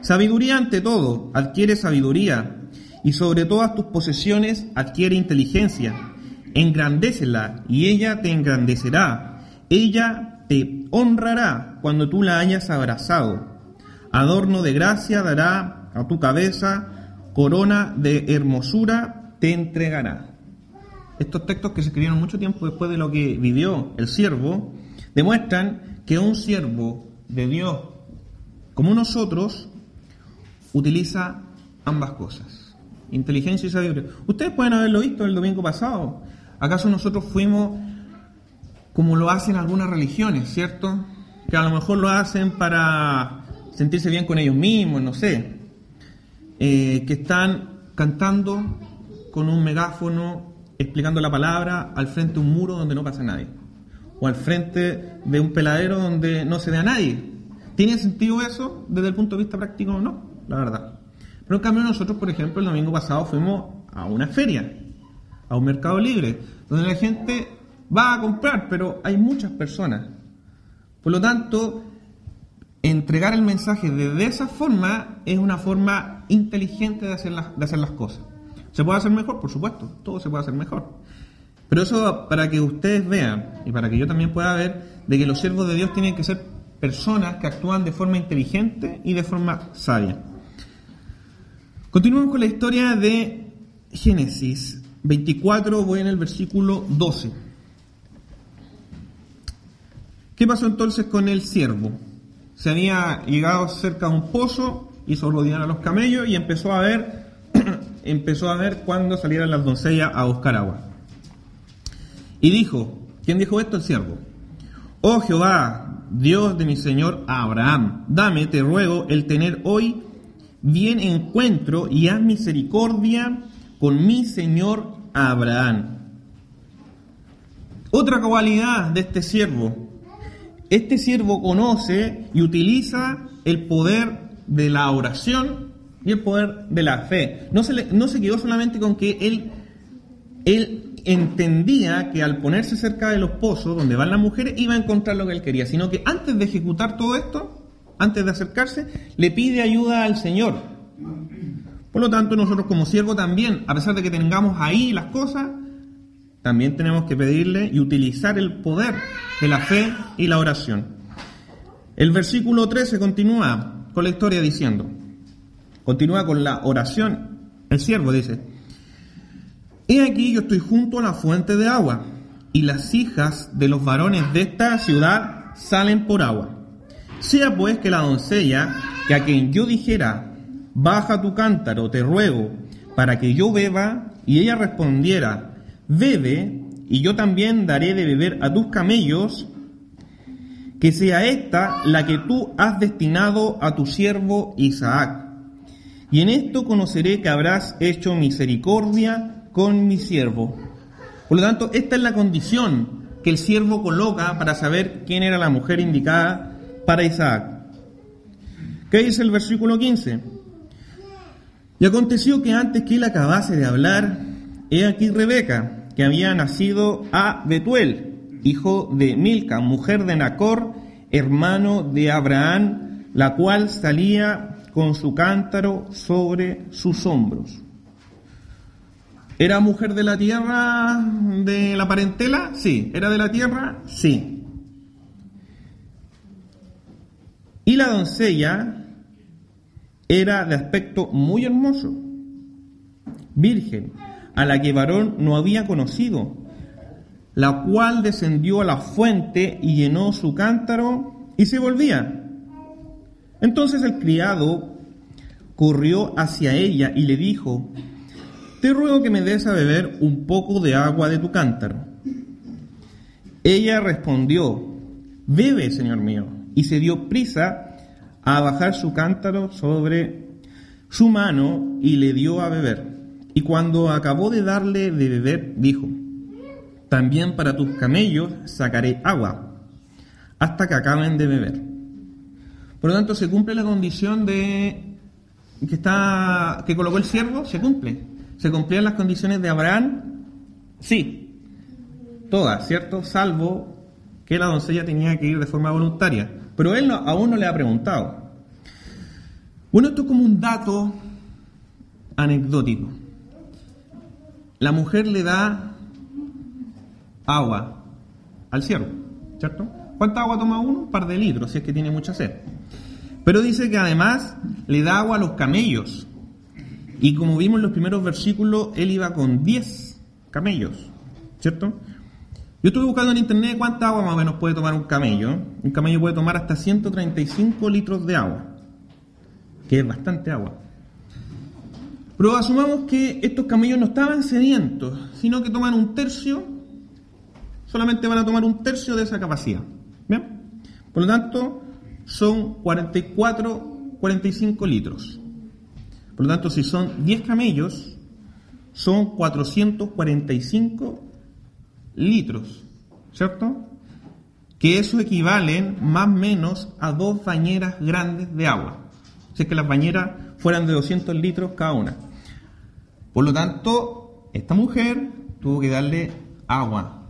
Sabiduría 0.07 0.55
ante 0.55 0.79
todo, 0.79 1.31
adquiere 1.33 1.75
sabiduría. 1.75 2.61
Y 3.03 3.11
sobre 3.11 3.43
todas 3.43 3.75
tus 3.75 3.87
posesiones 3.87 4.67
adquiere 4.73 5.15
inteligencia. 5.17 6.13
Engrandécela 6.53 7.65
y 7.67 7.87
ella 7.87 8.21
te 8.21 8.31
engrandecerá. 8.31 9.45
Ella 9.69 10.45
te 10.47 10.85
honrará 10.91 11.79
cuando 11.81 12.07
tú 12.07 12.23
la 12.23 12.39
hayas 12.39 12.69
abrazado. 12.69 13.59
Adorno 14.13 14.61
de 14.61 14.71
gracia 14.71 15.23
dará 15.23 15.91
a 15.93 16.07
tu 16.07 16.21
cabeza, 16.21 16.87
corona 17.33 17.93
de 17.97 18.27
hermosura 18.29 19.33
te 19.41 19.51
entregará. 19.51 20.37
Estos 21.19 21.45
textos 21.45 21.73
que 21.73 21.81
se 21.81 21.89
escribieron 21.89 22.17
mucho 22.17 22.39
tiempo 22.39 22.65
después 22.65 22.89
de 22.89 22.97
lo 22.97 23.11
que 23.11 23.37
vivió 23.37 23.93
el 23.97 24.07
siervo, 24.07 24.73
demuestran 25.13 26.01
que 26.05 26.17
un 26.17 26.33
siervo 26.33 27.09
de 27.27 27.45
Dios 27.47 27.89
como 28.73 28.95
nosotros 28.95 29.67
utiliza 30.73 31.41
ambas 31.85 32.11
cosas, 32.11 32.75
inteligencia 33.11 33.67
y 33.67 33.69
sabiduría. 33.69 34.03
Ustedes 34.25 34.51
pueden 34.51 34.73
haberlo 34.73 34.99
visto 34.99 35.25
el 35.25 35.35
domingo 35.35 35.63
pasado. 35.63 36.21
¿Acaso 36.59 36.89
nosotros 36.89 37.25
fuimos 37.25 37.79
como 38.93 39.15
lo 39.15 39.29
hacen 39.29 39.55
algunas 39.57 39.89
religiones, 39.91 40.49
¿cierto? 40.49 41.05
Que 41.49 41.55
a 41.55 41.61
lo 41.61 41.69
mejor 41.69 41.99
lo 41.99 42.09
hacen 42.09 42.51
para 42.51 43.45
sentirse 43.71 44.09
bien 44.09 44.25
con 44.25 44.39
ellos 44.39 44.55
mismos, 44.55 45.03
no 45.03 45.13
sé. 45.13 45.59
Eh, 46.59 47.03
que 47.05 47.13
están 47.13 47.91
cantando 47.93 48.59
con 49.31 49.49
un 49.49 49.63
megáfono, 49.63 50.55
explicando 50.79 51.21
la 51.21 51.29
palabra 51.29 51.93
al 51.95 52.07
frente 52.07 52.33
de 52.33 52.39
un 52.39 52.51
muro 52.51 52.75
donde 52.75 52.95
no 52.95 53.03
pasa 53.03 53.21
nadie. 53.21 53.47
o 54.19 54.27
al 54.27 54.33
frente 54.33 55.19
de 55.25 55.39
un 55.39 55.53
peladero 55.53 55.99
donde 55.99 56.43
no 56.43 56.57
se 56.57 56.71
ve 56.71 56.77
a 56.77 56.83
nadie. 56.83 57.23
¿Tiene 57.75 57.99
sentido 57.99 58.41
eso 58.41 58.83
desde 58.89 59.09
el 59.09 59.13
punto 59.13 59.37
de 59.37 59.43
vista 59.43 59.59
práctico 59.59 59.91
o 59.91 60.01
no? 60.01 60.26
La 60.47 60.57
verdad. 60.57 60.99
Pero 61.43 61.55
en 61.55 61.61
cambio 61.61 61.83
nosotros, 61.83 62.17
por 62.17 62.29
ejemplo, 62.29 62.59
el 62.59 62.67
domingo 62.67 62.91
pasado 62.91 63.25
fuimos 63.25 63.73
a 63.93 64.05
una 64.05 64.27
feria, 64.27 64.77
a 65.49 65.55
un 65.55 65.65
mercado 65.65 65.99
libre, 65.99 66.39
donde 66.69 66.87
la 66.87 66.95
gente 66.95 67.47
va 67.95 68.15
a 68.15 68.21
comprar, 68.21 68.67
pero 68.69 69.01
hay 69.03 69.17
muchas 69.17 69.51
personas. 69.51 70.09
Por 71.01 71.11
lo 71.11 71.21
tanto, 71.21 71.83
entregar 72.81 73.33
el 73.33 73.41
mensaje 73.41 73.89
de, 73.89 74.25
esa 74.25 74.47
forma 74.47 75.19
es 75.25 75.37
una 75.37 75.57
forma 75.57 76.25
inteligente 76.27 77.05
de 77.05 77.13
hacer, 77.13 77.31
las, 77.31 77.57
de 77.57 77.65
hacer 77.65 77.79
las 77.79 77.91
cosas. 77.91 78.21
¿Se 78.71 78.83
puede 78.83 78.97
hacer 78.97 79.11
mejor? 79.11 79.39
Por 79.39 79.49
supuesto, 79.49 79.87
todo 80.03 80.19
se 80.19 80.29
puede 80.29 80.41
hacer 80.41 80.53
mejor. 80.53 80.97
Pero 81.69 81.81
eso 81.81 82.27
para 82.29 82.49
que 82.49 82.59
ustedes 82.59 83.07
vean 83.07 83.61
y 83.65 83.71
para 83.71 83.89
que 83.89 83.97
yo 83.97 84.07
también 84.07 84.33
pueda 84.33 84.53
ver 84.55 85.01
de 85.07 85.17
que 85.17 85.25
los 85.25 85.39
siervos 85.39 85.67
de 85.67 85.75
Dios 85.75 85.93
tienen 85.93 86.15
que 86.15 86.23
ser 86.23 86.43
personas 86.79 87.37
que 87.37 87.47
actúan 87.47 87.83
de 87.83 87.91
forma 87.91 88.17
inteligente 88.17 89.01
y 89.03 89.13
de 89.13 89.23
forma 89.23 89.69
sabia. 89.73 90.17
Continuamos 91.97 92.29
con 92.29 92.41
la 92.41 92.45
historia 92.45 92.95
de 92.95 93.47
Génesis 93.91 94.83
24, 95.01 95.83
voy 95.83 96.01
en 96.01 96.05
el 96.05 96.15
versículo 96.15 96.85
12. 96.87 97.31
¿Qué 100.35 100.45
pasó 100.45 100.67
entonces 100.67 101.07
con 101.07 101.27
el 101.27 101.41
siervo? 101.41 101.93
Se 102.53 102.69
había 102.69 103.25
llegado 103.25 103.67
cerca 103.67 104.09
de 104.09 104.13
un 104.13 104.31
pozo, 104.31 104.93
hizo 105.07 105.31
rodear 105.31 105.63
a 105.63 105.65
los 105.65 105.79
camellos 105.79 106.27
y 106.27 106.35
empezó 106.35 106.71
a 106.71 106.81
ver, 106.81 107.33
empezó 108.03 108.49
a 108.49 108.57
ver 108.57 108.83
cuándo 108.85 109.17
salieran 109.17 109.49
las 109.49 109.65
doncellas 109.65 110.11
a 110.13 110.25
buscar 110.25 110.55
agua. 110.55 110.81
Y 112.39 112.51
dijo, 112.51 112.95
¿quién 113.25 113.39
dijo 113.39 113.59
esto? 113.59 113.77
El 113.77 113.81
siervo. 113.81 114.19
Oh 115.01 115.19
Jehová, 115.21 116.03
Dios 116.11 116.59
de 116.59 116.65
mi 116.65 116.75
Señor 116.75 117.23
Abraham, 117.25 118.05
dame, 118.07 118.45
te 118.45 118.61
ruego, 118.61 119.07
el 119.09 119.25
tener 119.25 119.61
hoy 119.63 120.03
bien 120.61 120.99
encuentro 120.99 121.87
y 121.89 122.07
haz 122.07 122.21
misericordia 122.21 123.43
con 123.79 124.05
mi 124.05 124.25
Señor 124.25 124.95
Abraham. 125.13 125.97
Otra 127.91 128.21
cualidad 128.21 128.91
de 128.91 129.01
este 129.01 129.21
siervo. 129.21 129.87
Este 130.69 130.97
siervo 130.97 131.41
conoce 131.41 132.25
y 132.33 132.41
utiliza 132.41 133.29
el 133.45 133.65
poder 133.65 134.27
de 134.47 134.69
la 134.69 134.91
oración 134.91 135.73
y 136.03 136.11
el 136.11 136.21
poder 136.21 136.67
de 136.69 136.83
la 136.83 136.99
fe. 137.03 137.47
No 137.51 137.63
se, 137.63 138.21
quedó 138.21 138.37
solamente 138.37 138.79
con 138.79 138.95
que 138.95 139.17
él, 139.21 139.51
él 140.45 140.95
entendía 141.05 142.11
que 142.11 142.21
al 142.21 142.41
ponerse 142.41 142.75
cerca 142.75 143.09
de 143.09 143.17
los 143.17 143.31
pozos 143.31 143.77
donde 143.77 143.95
van 143.95 144.09
las 144.09 144.19
mujeres 144.19 144.55
iba 144.57 144.73
a 144.73 144.77
encontrar 144.77 145.15
lo 145.15 145.25
que 145.25 145.33
él 145.33 145.41
quería, 145.41 145.65
sino 145.65 145.89
que 145.89 146.01
antes 146.05 146.37
de 146.37 146.45
ejecutar 146.45 146.97
todo 146.97 147.15
esto, 147.15 147.56
antes 147.99 148.23
de 148.25 148.31
acercarse, 148.31 148.87
le 149.17 149.31
pide 149.31 149.61
ayuda 149.61 150.03
al 150.03 150.17
Señor. 150.17 150.55
Por 151.91 152.01
lo 152.01 152.09
tanto, 152.09 152.35
nosotros 152.35 152.67
como 152.67 152.85
siervo 152.85 153.15
también, 153.15 153.63
a 153.67 153.73
pesar 153.73 153.95
de 153.95 154.03
que 154.03 154.11
tengamos 154.11 154.57
ahí 154.59 154.93
las 154.93 155.05
cosas, 155.05 155.49
también 156.41 156.77
tenemos 156.77 157.03
que 157.05 157.15
pedirle 157.17 157.69
y 157.71 157.79
utilizar 157.79 158.37
el 158.37 158.61
poder 158.61 158.95
de 159.41 159.47
la 159.47 159.59
fe 159.59 159.93
y 160.17 160.27
la 160.27 160.37
oración. 160.39 160.85
El 161.95 162.11
versículo 162.11 162.69
13 162.69 162.99
continúa 162.99 163.87
con 163.93 164.03
la 164.03 164.11
historia 164.11 164.41
diciendo, 164.41 164.85
continúa 165.83 166.25
con 166.25 166.43
la 166.43 166.61
oración. 166.63 167.39
El 167.69 167.79
siervo 167.79 168.11
dice, 168.11 168.39
He 169.87 170.01
aquí 170.01 170.33
yo 170.33 170.41
estoy 170.41 170.59
junto 170.59 170.99
a 170.99 171.01
la 171.01 171.13
fuente 171.13 171.55
de 171.55 171.67
agua, 171.67 172.05
y 172.53 172.63
las 172.63 172.93
hijas 172.93 173.57
de 173.57 173.67
los 173.67 173.83
varones 173.83 174.33
de 174.33 174.41
esta 174.41 174.77
ciudad 174.79 175.55
salen 175.55 176.05
por 176.05 176.21
agua. 176.21 176.56
Sea 177.19 177.55
pues 177.55 177.79
que 177.79 177.89
la 177.89 177.99
doncella, 177.99 178.75
que 179.07 179.15
a 179.15 179.25
quien 179.25 179.51
yo 179.51 179.65
dijera, 179.65 180.35
baja 180.73 181.21
tu 181.21 181.33
cántaro, 181.33 181.89
te 181.89 182.01
ruego, 182.01 182.51
para 182.95 183.19
que 183.19 183.33
yo 183.33 183.51
beba, 183.51 184.11
y 184.25 184.39
ella 184.39 184.55
respondiera, 184.55 185.55
bebe, 185.87 186.63
y 186.89 187.01
yo 187.01 187.15
también 187.15 187.65
daré 187.65 187.93
de 187.93 188.05
beber 188.05 188.39
a 188.41 188.53
tus 188.53 188.67
camellos, 188.67 189.47
que 190.79 190.91
sea 190.91 191.25
esta 191.25 191.77
la 191.85 192.05
que 192.05 192.19
tú 192.19 192.53
has 192.57 192.79
destinado 192.79 193.57
a 193.61 193.75
tu 193.75 193.85
siervo 193.85 194.53
Isaac. 194.57 195.25
Y 196.11 196.21
en 196.21 196.29
esto 196.29 196.65
conoceré 196.65 197.21
que 197.21 197.29
habrás 197.29 197.75
hecho 197.79 198.15
misericordia 198.15 199.45
con 199.51 199.87
mi 199.87 199.97
siervo. 199.97 200.55
Por 201.27 201.37
lo 201.39 201.43
tanto, 201.43 201.71
esta 201.73 201.95
es 201.95 202.01
la 202.01 202.13
condición 202.13 203.07
que 203.23 203.31
el 203.31 203.37
siervo 203.37 203.81
coloca 203.81 204.37
para 204.37 204.55
saber 204.55 205.03
quién 205.05 205.23
era 205.23 205.37
la 205.37 205.49
mujer 205.49 205.79
indicada 205.79 206.56
para 206.87 207.03
Isaac. 207.03 207.43
¿Qué 208.89 208.99
dice 208.99 209.21
el 209.21 209.29
versículo 209.29 209.77
15? 209.77 210.21
Y 211.79 211.85
aconteció 211.85 212.41
que 212.41 212.53
antes 212.53 212.83
que 212.83 212.95
él 212.95 213.03
acabase 213.03 213.57
de 213.57 213.65
hablar, 213.65 214.19
he 214.69 214.85
aquí 214.85 215.09
Rebeca, 215.09 215.89
que 215.97 216.05
había 216.05 216.33
nacido 216.33 217.03
a 217.11 217.43
Betuel, 217.45 218.39
hijo 218.43 218.89
de 218.93 219.17
Milca, 219.17 219.59
mujer 219.59 220.05
de 220.05 220.15
Nacor, 220.15 220.75
hermano 221.11 221.83
de 221.83 222.09
Abraham, 222.09 223.03
la 223.13 223.35
cual 223.35 223.69
salía 223.69 224.55
con 224.71 224.95
su 224.95 225.13
cántaro 225.13 225.87
sobre 225.91 226.67
sus 226.71 227.05
hombros. 227.05 227.61
¿Era 229.37 229.59
mujer 229.59 229.93
de 229.93 230.03
la 230.03 230.17
tierra 230.17 231.03
de 231.43 231.75
la 231.75 231.85
parentela? 231.85 232.51
Sí. 232.53 232.91
¿Era 232.95 233.09
de 233.09 233.17
la 233.17 233.29
tierra? 233.29 233.79
Sí. 233.87 234.36
Y 237.67 237.75
la 237.75 237.89
doncella 237.89 238.85
era 240.07 240.45
de 240.45 240.55
aspecto 240.55 241.07
muy 241.07 241.43
hermoso, 241.43 241.93
virgen, 243.35 243.91
a 244.35 244.45
la 244.45 244.61
que 244.61 244.71
varón 244.71 245.15
no 245.19 245.35
había 245.35 245.67
conocido, 245.67 246.37
la 247.35 247.63
cual 247.63 248.03
descendió 248.03 248.61
a 248.61 248.63
la 248.63 248.77
fuente 248.77 249.59
y 249.61 249.75
llenó 249.75 250.13
su 250.13 250.33
cántaro 250.33 251.33
y 251.35 251.47
se 251.47 251.59
volvía. 251.59 252.23
Entonces 253.41 253.83
el 253.83 253.99
criado 253.99 254.77
corrió 255.57 256.17
hacia 256.17 256.55
ella 256.55 256.93
y 256.95 257.01
le 257.01 257.17
dijo, 257.17 257.69
te 258.61 258.71
ruego 258.71 259.03
que 259.03 259.09
me 259.09 259.19
des 259.19 259.45
a 259.45 259.51
beber 259.51 259.97
un 259.99 260.25
poco 260.25 260.61
de 260.61 260.73
agua 260.73 261.09
de 261.09 261.17
tu 261.17 261.31
cántaro. 261.31 261.83
Ella 263.43 263.81
respondió, 263.81 264.65
bebe, 265.25 265.69
señor 265.69 265.97
mío, 265.97 266.36
y 266.57 266.63
se 266.63 266.79
dio 266.79 267.07
prisa 267.07 267.77
a 268.23 268.41
bajar 268.41 268.73
su 268.73 268.91
cántaro 268.91 269.51
sobre 269.51 270.25
su 270.89 271.07
mano 271.07 271.77
y 271.83 271.97
le 271.97 272.13
dio 272.13 272.41
a 272.41 272.49
beber. 272.49 272.97
Y 273.35 273.41
cuando 273.41 273.91
acabó 273.91 274.31
de 274.31 274.41
darle 274.41 274.89
de 274.89 275.07
beber, 275.07 275.53
dijo, 275.57 275.87
también 276.89 277.35
para 277.35 277.55
tus 277.55 277.75
camellos 277.75 278.33
sacaré 278.45 278.99
agua, 279.03 279.53
hasta 280.39 280.67
que 280.67 280.73
acaben 280.73 281.19
de 281.19 281.27
beber. 281.27 281.61
Por 282.81 282.89
lo 282.89 282.95
tanto, 282.95 283.13
se 283.13 283.29
cumple 283.29 283.53
la 283.53 283.63
condición 283.63 284.25
de 284.25 284.95
que 285.59 285.75
está 285.75 286.63
que 286.65 286.75
colocó 286.75 286.97
el 286.97 287.03
siervo, 287.03 287.45
se 287.45 287.59
cumple. 287.59 288.01
¿Se 288.37 288.49
cumplían 288.49 288.83
las 288.83 288.93
condiciones 288.93 289.43
de 289.43 289.49
Abraham? 289.49 290.25
Sí, 290.79 291.39
todas, 292.31 292.67
¿cierto? 292.67 293.03
Salvo 293.03 293.77
que 294.25 294.39
la 294.39 294.47
doncella 294.47 294.83
tenía 294.83 295.19
que 295.19 295.27
ir 295.27 295.37
de 295.37 295.45
forma 295.45 295.69
voluntaria. 295.69 296.36
Pero 296.57 296.75
él 296.75 296.91
aún 296.91 297.29
no 297.29 297.37
le 297.37 297.45
ha 297.45 297.53
preguntado. 297.53 298.31
Bueno, 299.71 299.89
esto 299.89 300.01
es 300.01 300.07
como 300.07 300.25
un 300.25 300.41
dato 300.41 300.91
anecdótico. 302.15 302.89
La 304.59 304.71
mujer 304.71 305.07
le 305.07 305.21
da 305.21 305.75
agua 307.27 307.83
al 308.49 308.63
ciervo, 308.63 308.87
¿cierto? 309.39 309.67
¿Cuánta 309.99 310.21
agua 310.21 310.39
toma 310.39 310.59
uno? 310.59 310.79
Un 310.79 310.91
par 310.91 311.05
de 311.05 311.17
litros, 311.17 311.51
si 311.51 311.59
es 311.59 311.63
que 311.63 311.73
tiene 311.73 311.91
mucha 311.91 312.15
sed. 312.15 312.31
Pero 313.23 313.41
dice 313.41 313.69
que 313.69 313.77
además 313.77 314.35
le 314.65 314.81
da 314.81 314.99
agua 314.99 315.17
a 315.17 315.19
los 315.19 315.31
camellos. 315.33 316.07
Y 316.99 317.13
como 317.13 317.37
vimos 317.37 317.57
en 317.57 317.63
los 317.63 317.71
primeros 317.71 318.03
versículos, 318.03 318.69
él 318.75 318.89
iba 318.89 319.13
con 319.13 319.43
10 319.43 320.01
camellos, 320.31 320.89
¿cierto? 321.39 321.79
Yo 322.63 322.69
estuve 322.69 322.85
buscando 322.85 323.11
en 323.11 323.19
internet 323.19 323.55
cuánta 323.55 323.89
agua 323.89 324.01
más 324.01 324.13
o 324.15 324.17
menos 324.17 324.35
puede 324.35 324.55
tomar 324.55 324.73
un 324.73 324.85
camello. 324.85 325.37
Un 325.61 325.69
camello 325.71 325.99
puede 325.99 326.15
tomar 326.15 326.37
hasta 326.37 326.55
135 326.55 327.69
litros 327.69 328.03
de 328.07 328.15
agua, 328.15 328.45
que 329.69 329.79
es 329.79 329.87
bastante 329.87 330.31
agua. 330.31 330.53
Pero 332.17 332.35
asumamos 332.35 332.85
que 332.85 333.19
estos 333.21 333.45
camellos 333.45 333.77
no 333.77 333.85
estaban 333.85 334.23
sedientos, 334.23 334.97
sino 335.13 335.43
que 335.43 335.51
toman 335.51 335.75
un 335.75 335.93
tercio, 335.93 336.43
solamente 337.67 338.07
van 338.07 338.17
a 338.17 338.25
tomar 338.25 338.43
un 338.43 338.63
tercio 338.63 338.95
de 338.95 339.03
esa 339.03 339.19
capacidad. 339.19 339.61
¿Bien? 340.07 340.61
Por 340.91 341.03
lo 341.03 341.07
tanto, 341.07 341.61
son 342.05 342.55
44, 342.55 343.77
45 343.99 344.65
litros. 344.65 345.19
Por 346.15 346.25
lo 346.25 346.33
tanto, 346.33 346.49
si 346.49 346.63
son 346.63 347.05
10 347.05 347.21
camellos, 347.21 347.99
son 348.73 349.15
445 349.15 351.06
litros, 351.97 352.63
¿cierto? 353.11 353.67
que 354.59 354.79
eso 354.79 354.99
equivalen 354.99 355.77
más 355.81 356.07
o 356.07 356.11
menos 356.11 356.69
a 356.79 356.91
dos 356.91 357.23
bañeras 357.23 357.75
grandes 357.79 358.35
de 358.35 358.47
agua. 358.47 358.77
Si 359.33 359.43
es 359.43 359.49
que 359.49 359.55
las 359.55 359.67
bañeras 359.67 360.11
fueran 360.39 360.65
de 360.65 360.73
200 360.73 361.15
litros 361.15 361.51
cada 361.55 361.73
una. 361.73 361.95
Por 363.13 363.25
lo 363.25 363.33
tanto, 363.33 364.29
esta 364.33 364.55
mujer 364.55 365.11
tuvo 365.39 365.59
que 365.59 365.69
darle 365.69 366.11
agua 366.47 367.03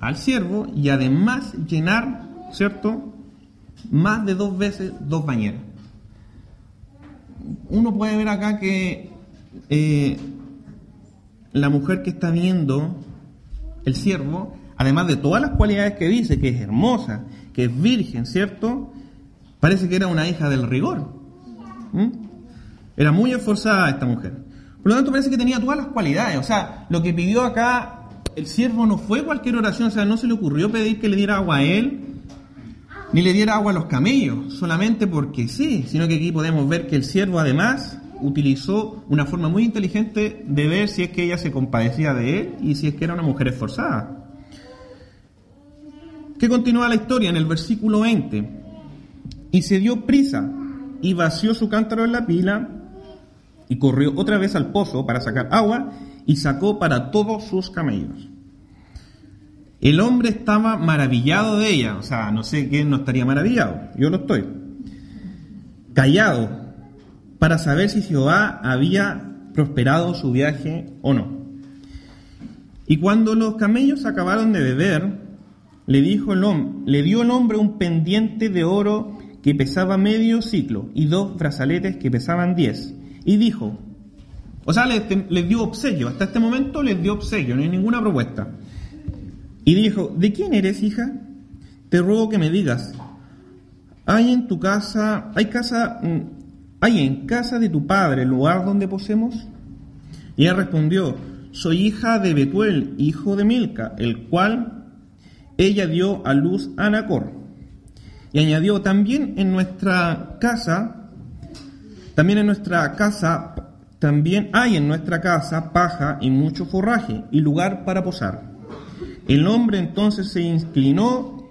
al 0.00 0.16
siervo 0.16 0.66
y 0.74 0.90
además 0.90 1.54
llenar, 1.66 2.28
¿cierto? 2.52 3.12
Más 3.90 4.24
de 4.24 4.34
dos 4.34 4.56
veces 4.56 4.92
dos 5.00 5.26
bañeras. 5.26 5.62
Uno 7.68 7.94
puede 7.94 8.16
ver 8.16 8.28
acá 8.28 8.58
que 8.58 9.10
eh, 9.70 10.16
la 11.52 11.68
mujer 11.68 12.02
que 12.02 12.10
está 12.10 12.30
viendo 12.30 12.96
el 13.86 13.94
siervo, 13.94 14.54
además 14.76 15.06
de 15.06 15.16
todas 15.16 15.40
las 15.40 15.52
cualidades 15.52 15.94
que 15.94 16.08
dice, 16.08 16.38
que 16.38 16.50
es 16.50 16.60
hermosa, 16.60 17.24
que 17.54 17.64
es 17.64 17.80
virgen, 17.82 18.26
¿cierto? 18.26 18.92
Parece 19.60 19.88
que 19.88 19.96
era 19.96 20.08
una 20.08 20.28
hija 20.28 20.50
del 20.50 20.68
rigor. 20.68 21.08
Era 22.96 23.12
muy 23.12 23.32
esforzada 23.32 23.88
esta 23.88 24.04
mujer. 24.04 24.44
Por 24.82 24.90
lo 24.90 24.96
tanto, 24.96 25.10
parece 25.10 25.30
que 25.30 25.38
tenía 25.38 25.58
todas 25.58 25.78
las 25.78 25.86
cualidades. 25.86 26.36
O 26.36 26.42
sea, 26.42 26.86
lo 26.90 27.02
que 27.02 27.14
pidió 27.14 27.42
acá 27.42 28.02
el 28.34 28.46
siervo 28.46 28.86
no 28.86 28.98
fue 28.98 29.24
cualquier 29.24 29.56
oración, 29.56 29.88
o 29.88 29.90
sea, 29.90 30.04
no 30.04 30.16
se 30.16 30.26
le 30.26 30.34
ocurrió 30.34 30.70
pedir 30.70 31.00
que 31.00 31.08
le 31.08 31.16
diera 31.16 31.36
agua 31.36 31.56
a 31.56 31.62
él, 31.62 32.00
ni 33.12 33.22
le 33.22 33.32
diera 33.32 33.54
agua 33.54 33.70
a 33.70 33.74
los 33.74 33.86
camellos, 33.86 34.54
solamente 34.54 35.06
porque 35.06 35.48
sí, 35.48 35.86
sino 35.88 36.06
que 36.06 36.16
aquí 36.16 36.32
podemos 36.32 36.68
ver 36.68 36.86
que 36.86 36.96
el 36.96 37.04
siervo 37.04 37.38
además 37.38 37.98
utilizó 38.20 39.04
una 39.08 39.26
forma 39.26 39.48
muy 39.48 39.64
inteligente 39.64 40.44
de 40.46 40.68
ver 40.68 40.88
si 40.88 41.02
es 41.02 41.10
que 41.10 41.24
ella 41.24 41.38
se 41.38 41.50
compadecía 41.50 42.14
de 42.14 42.40
él 42.40 42.54
y 42.60 42.74
si 42.74 42.88
es 42.88 42.94
que 42.94 43.04
era 43.04 43.14
una 43.14 43.22
mujer 43.22 43.48
esforzada. 43.48 44.30
¿Qué 46.38 46.48
continúa 46.48 46.88
la 46.88 46.96
historia 46.96 47.30
en 47.30 47.36
el 47.36 47.46
versículo 47.46 48.00
20? 48.00 48.50
Y 49.52 49.62
se 49.62 49.78
dio 49.78 50.04
prisa 50.04 50.50
y 51.00 51.14
vació 51.14 51.54
su 51.54 51.68
cántaro 51.68 52.04
en 52.04 52.12
la 52.12 52.26
pila 52.26 52.68
y 53.68 53.78
corrió 53.78 54.12
otra 54.16 54.38
vez 54.38 54.54
al 54.54 54.70
pozo 54.70 55.06
para 55.06 55.20
sacar 55.20 55.48
agua 55.50 55.92
y 56.26 56.36
sacó 56.36 56.78
para 56.78 57.10
todos 57.10 57.44
sus 57.44 57.70
camellos. 57.70 58.28
El 59.80 60.00
hombre 60.00 60.30
estaba 60.30 60.76
maravillado 60.76 61.58
de 61.58 61.70
ella, 61.70 61.96
o 61.96 62.02
sea, 62.02 62.30
no 62.32 62.42
sé 62.42 62.68
quién 62.68 62.90
no 62.90 62.96
estaría 62.96 63.24
maravillado, 63.24 63.90
yo 63.96 64.10
lo 64.10 64.18
estoy. 64.18 64.44
Callado, 65.94 66.65
para 67.38 67.58
saber 67.58 67.90
si 67.90 68.02
Jehová 68.02 68.60
había 68.62 69.32
prosperado 69.52 70.14
su 70.14 70.32
viaje 70.32 70.86
o 71.02 71.14
no. 71.14 71.36
Y 72.86 72.98
cuando 72.98 73.34
los 73.34 73.56
camellos 73.56 74.06
acabaron 74.06 74.52
de 74.52 74.60
beber, 74.60 75.18
le, 75.86 76.02
dijo 76.02 76.32
el 76.32 76.44
hombre, 76.44 76.92
le 76.92 77.02
dio 77.02 77.22
el 77.22 77.30
hombre 77.30 77.58
un 77.58 77.78
pendiente 77.78 78.48
de 78.48 78.64
oro 78.64 79.18
que 79.42 79.54
pesaba 79.54 79.96
medio 79.96 80.42
ciclo 80.42 80.90
y 80.94 81.06
dos 81.06 81.36
brazaletes 81.36 81.96
que 81.96 82.10
pesaban 82.10 82.54
diez. 82.54 82.94
Y 83.24 83.36
dijo, 83.36 83.78
o 84.64 84.72
sea, 84.72 84.86
les, 84.86 85.08
dio 85.48 85.62
obsequio, 85.62 86.08
hasta 86.08 86.24
este 86.24 86.40
momento 86.40 86.82
les 86.82 87.00
dio 87.00 87.14
obsequio, 87.14 87.54
no 87.54 87.62
hay 87.62 87.68
ninguna 87.68 88.00
propuesta. 88.00 88.48
Y 89.64 89.74
dijo, 89.74 90.14
¿de 90.16 90.32
quién 90.32 90.54
eres, 90.54 90.82
hija? 90.82 91.12
Te 91.88 92.00
ruego 92.00 92.28
que 92.28 92.38
me 92.38 92.50
digas, 92.50 92.92
¿hay 94.04 94.32
en 94.32 94.48
tu 94.48 94.58
casa, 94.58 95.30
hay 95.34 95.46
casa, 95.46 96.00
mm, 96.02 96.35
hay 96.80 97.00
en 97.00 97.26
casa 97.26 97.58
de 97.58 97.68
tu 97.68 97.86
padre 97.86 98.22
el 98.22 98.28
lugar 98.28 98.64
donde 98.64 98.88
posemos? 98.88 99.34
Y 100.36 100.44
ella 100.44 100.54
respondió, 100.54 101.16
soy 101.52 101.86
hija 101.86 102.18
de 102.18 102.34
Betuel, 102.34 102.94
hijo 102.98 103.36
de 103.36 103.44
Milca, 103.44 103.94
el 103.98 104.28
cual 104.28 104.84
ella 105.56 105.86
dio 105.86 106.26
a 106.26 106.34
luz 106.34 106.70
a 106.76 106.90
Nacor. 106.90 107.32
Y 108.32 108.40
añadió, 108.40 108.82
también 108.82 109.34
en 109.38 109.52
nuestra 109.52 110.36
casa, 110.40 111.10
también 112.14 112.38
en 112.38 112.46
nuestra 112.46 112.94
casa 112.96 113.54
también 113.98 114.50
hay 114.52 114.76
en 114.76 114.88
nuestra 114.88 115.20
casa 115.20 115.72
paja 115.72 116.18
y 116.20 116.30
mucho 116.30 116.66
forraje 116.66 117.24
y 117.30 117.40
lugar 117.40 117.84
para 117.84 118.04
posar. 118.04 118.42
El 119.26 119.46
hombre 119.46 119.78
entonces 119.78 120.30
se 120.30 120.42
inclinó 120.42 121.48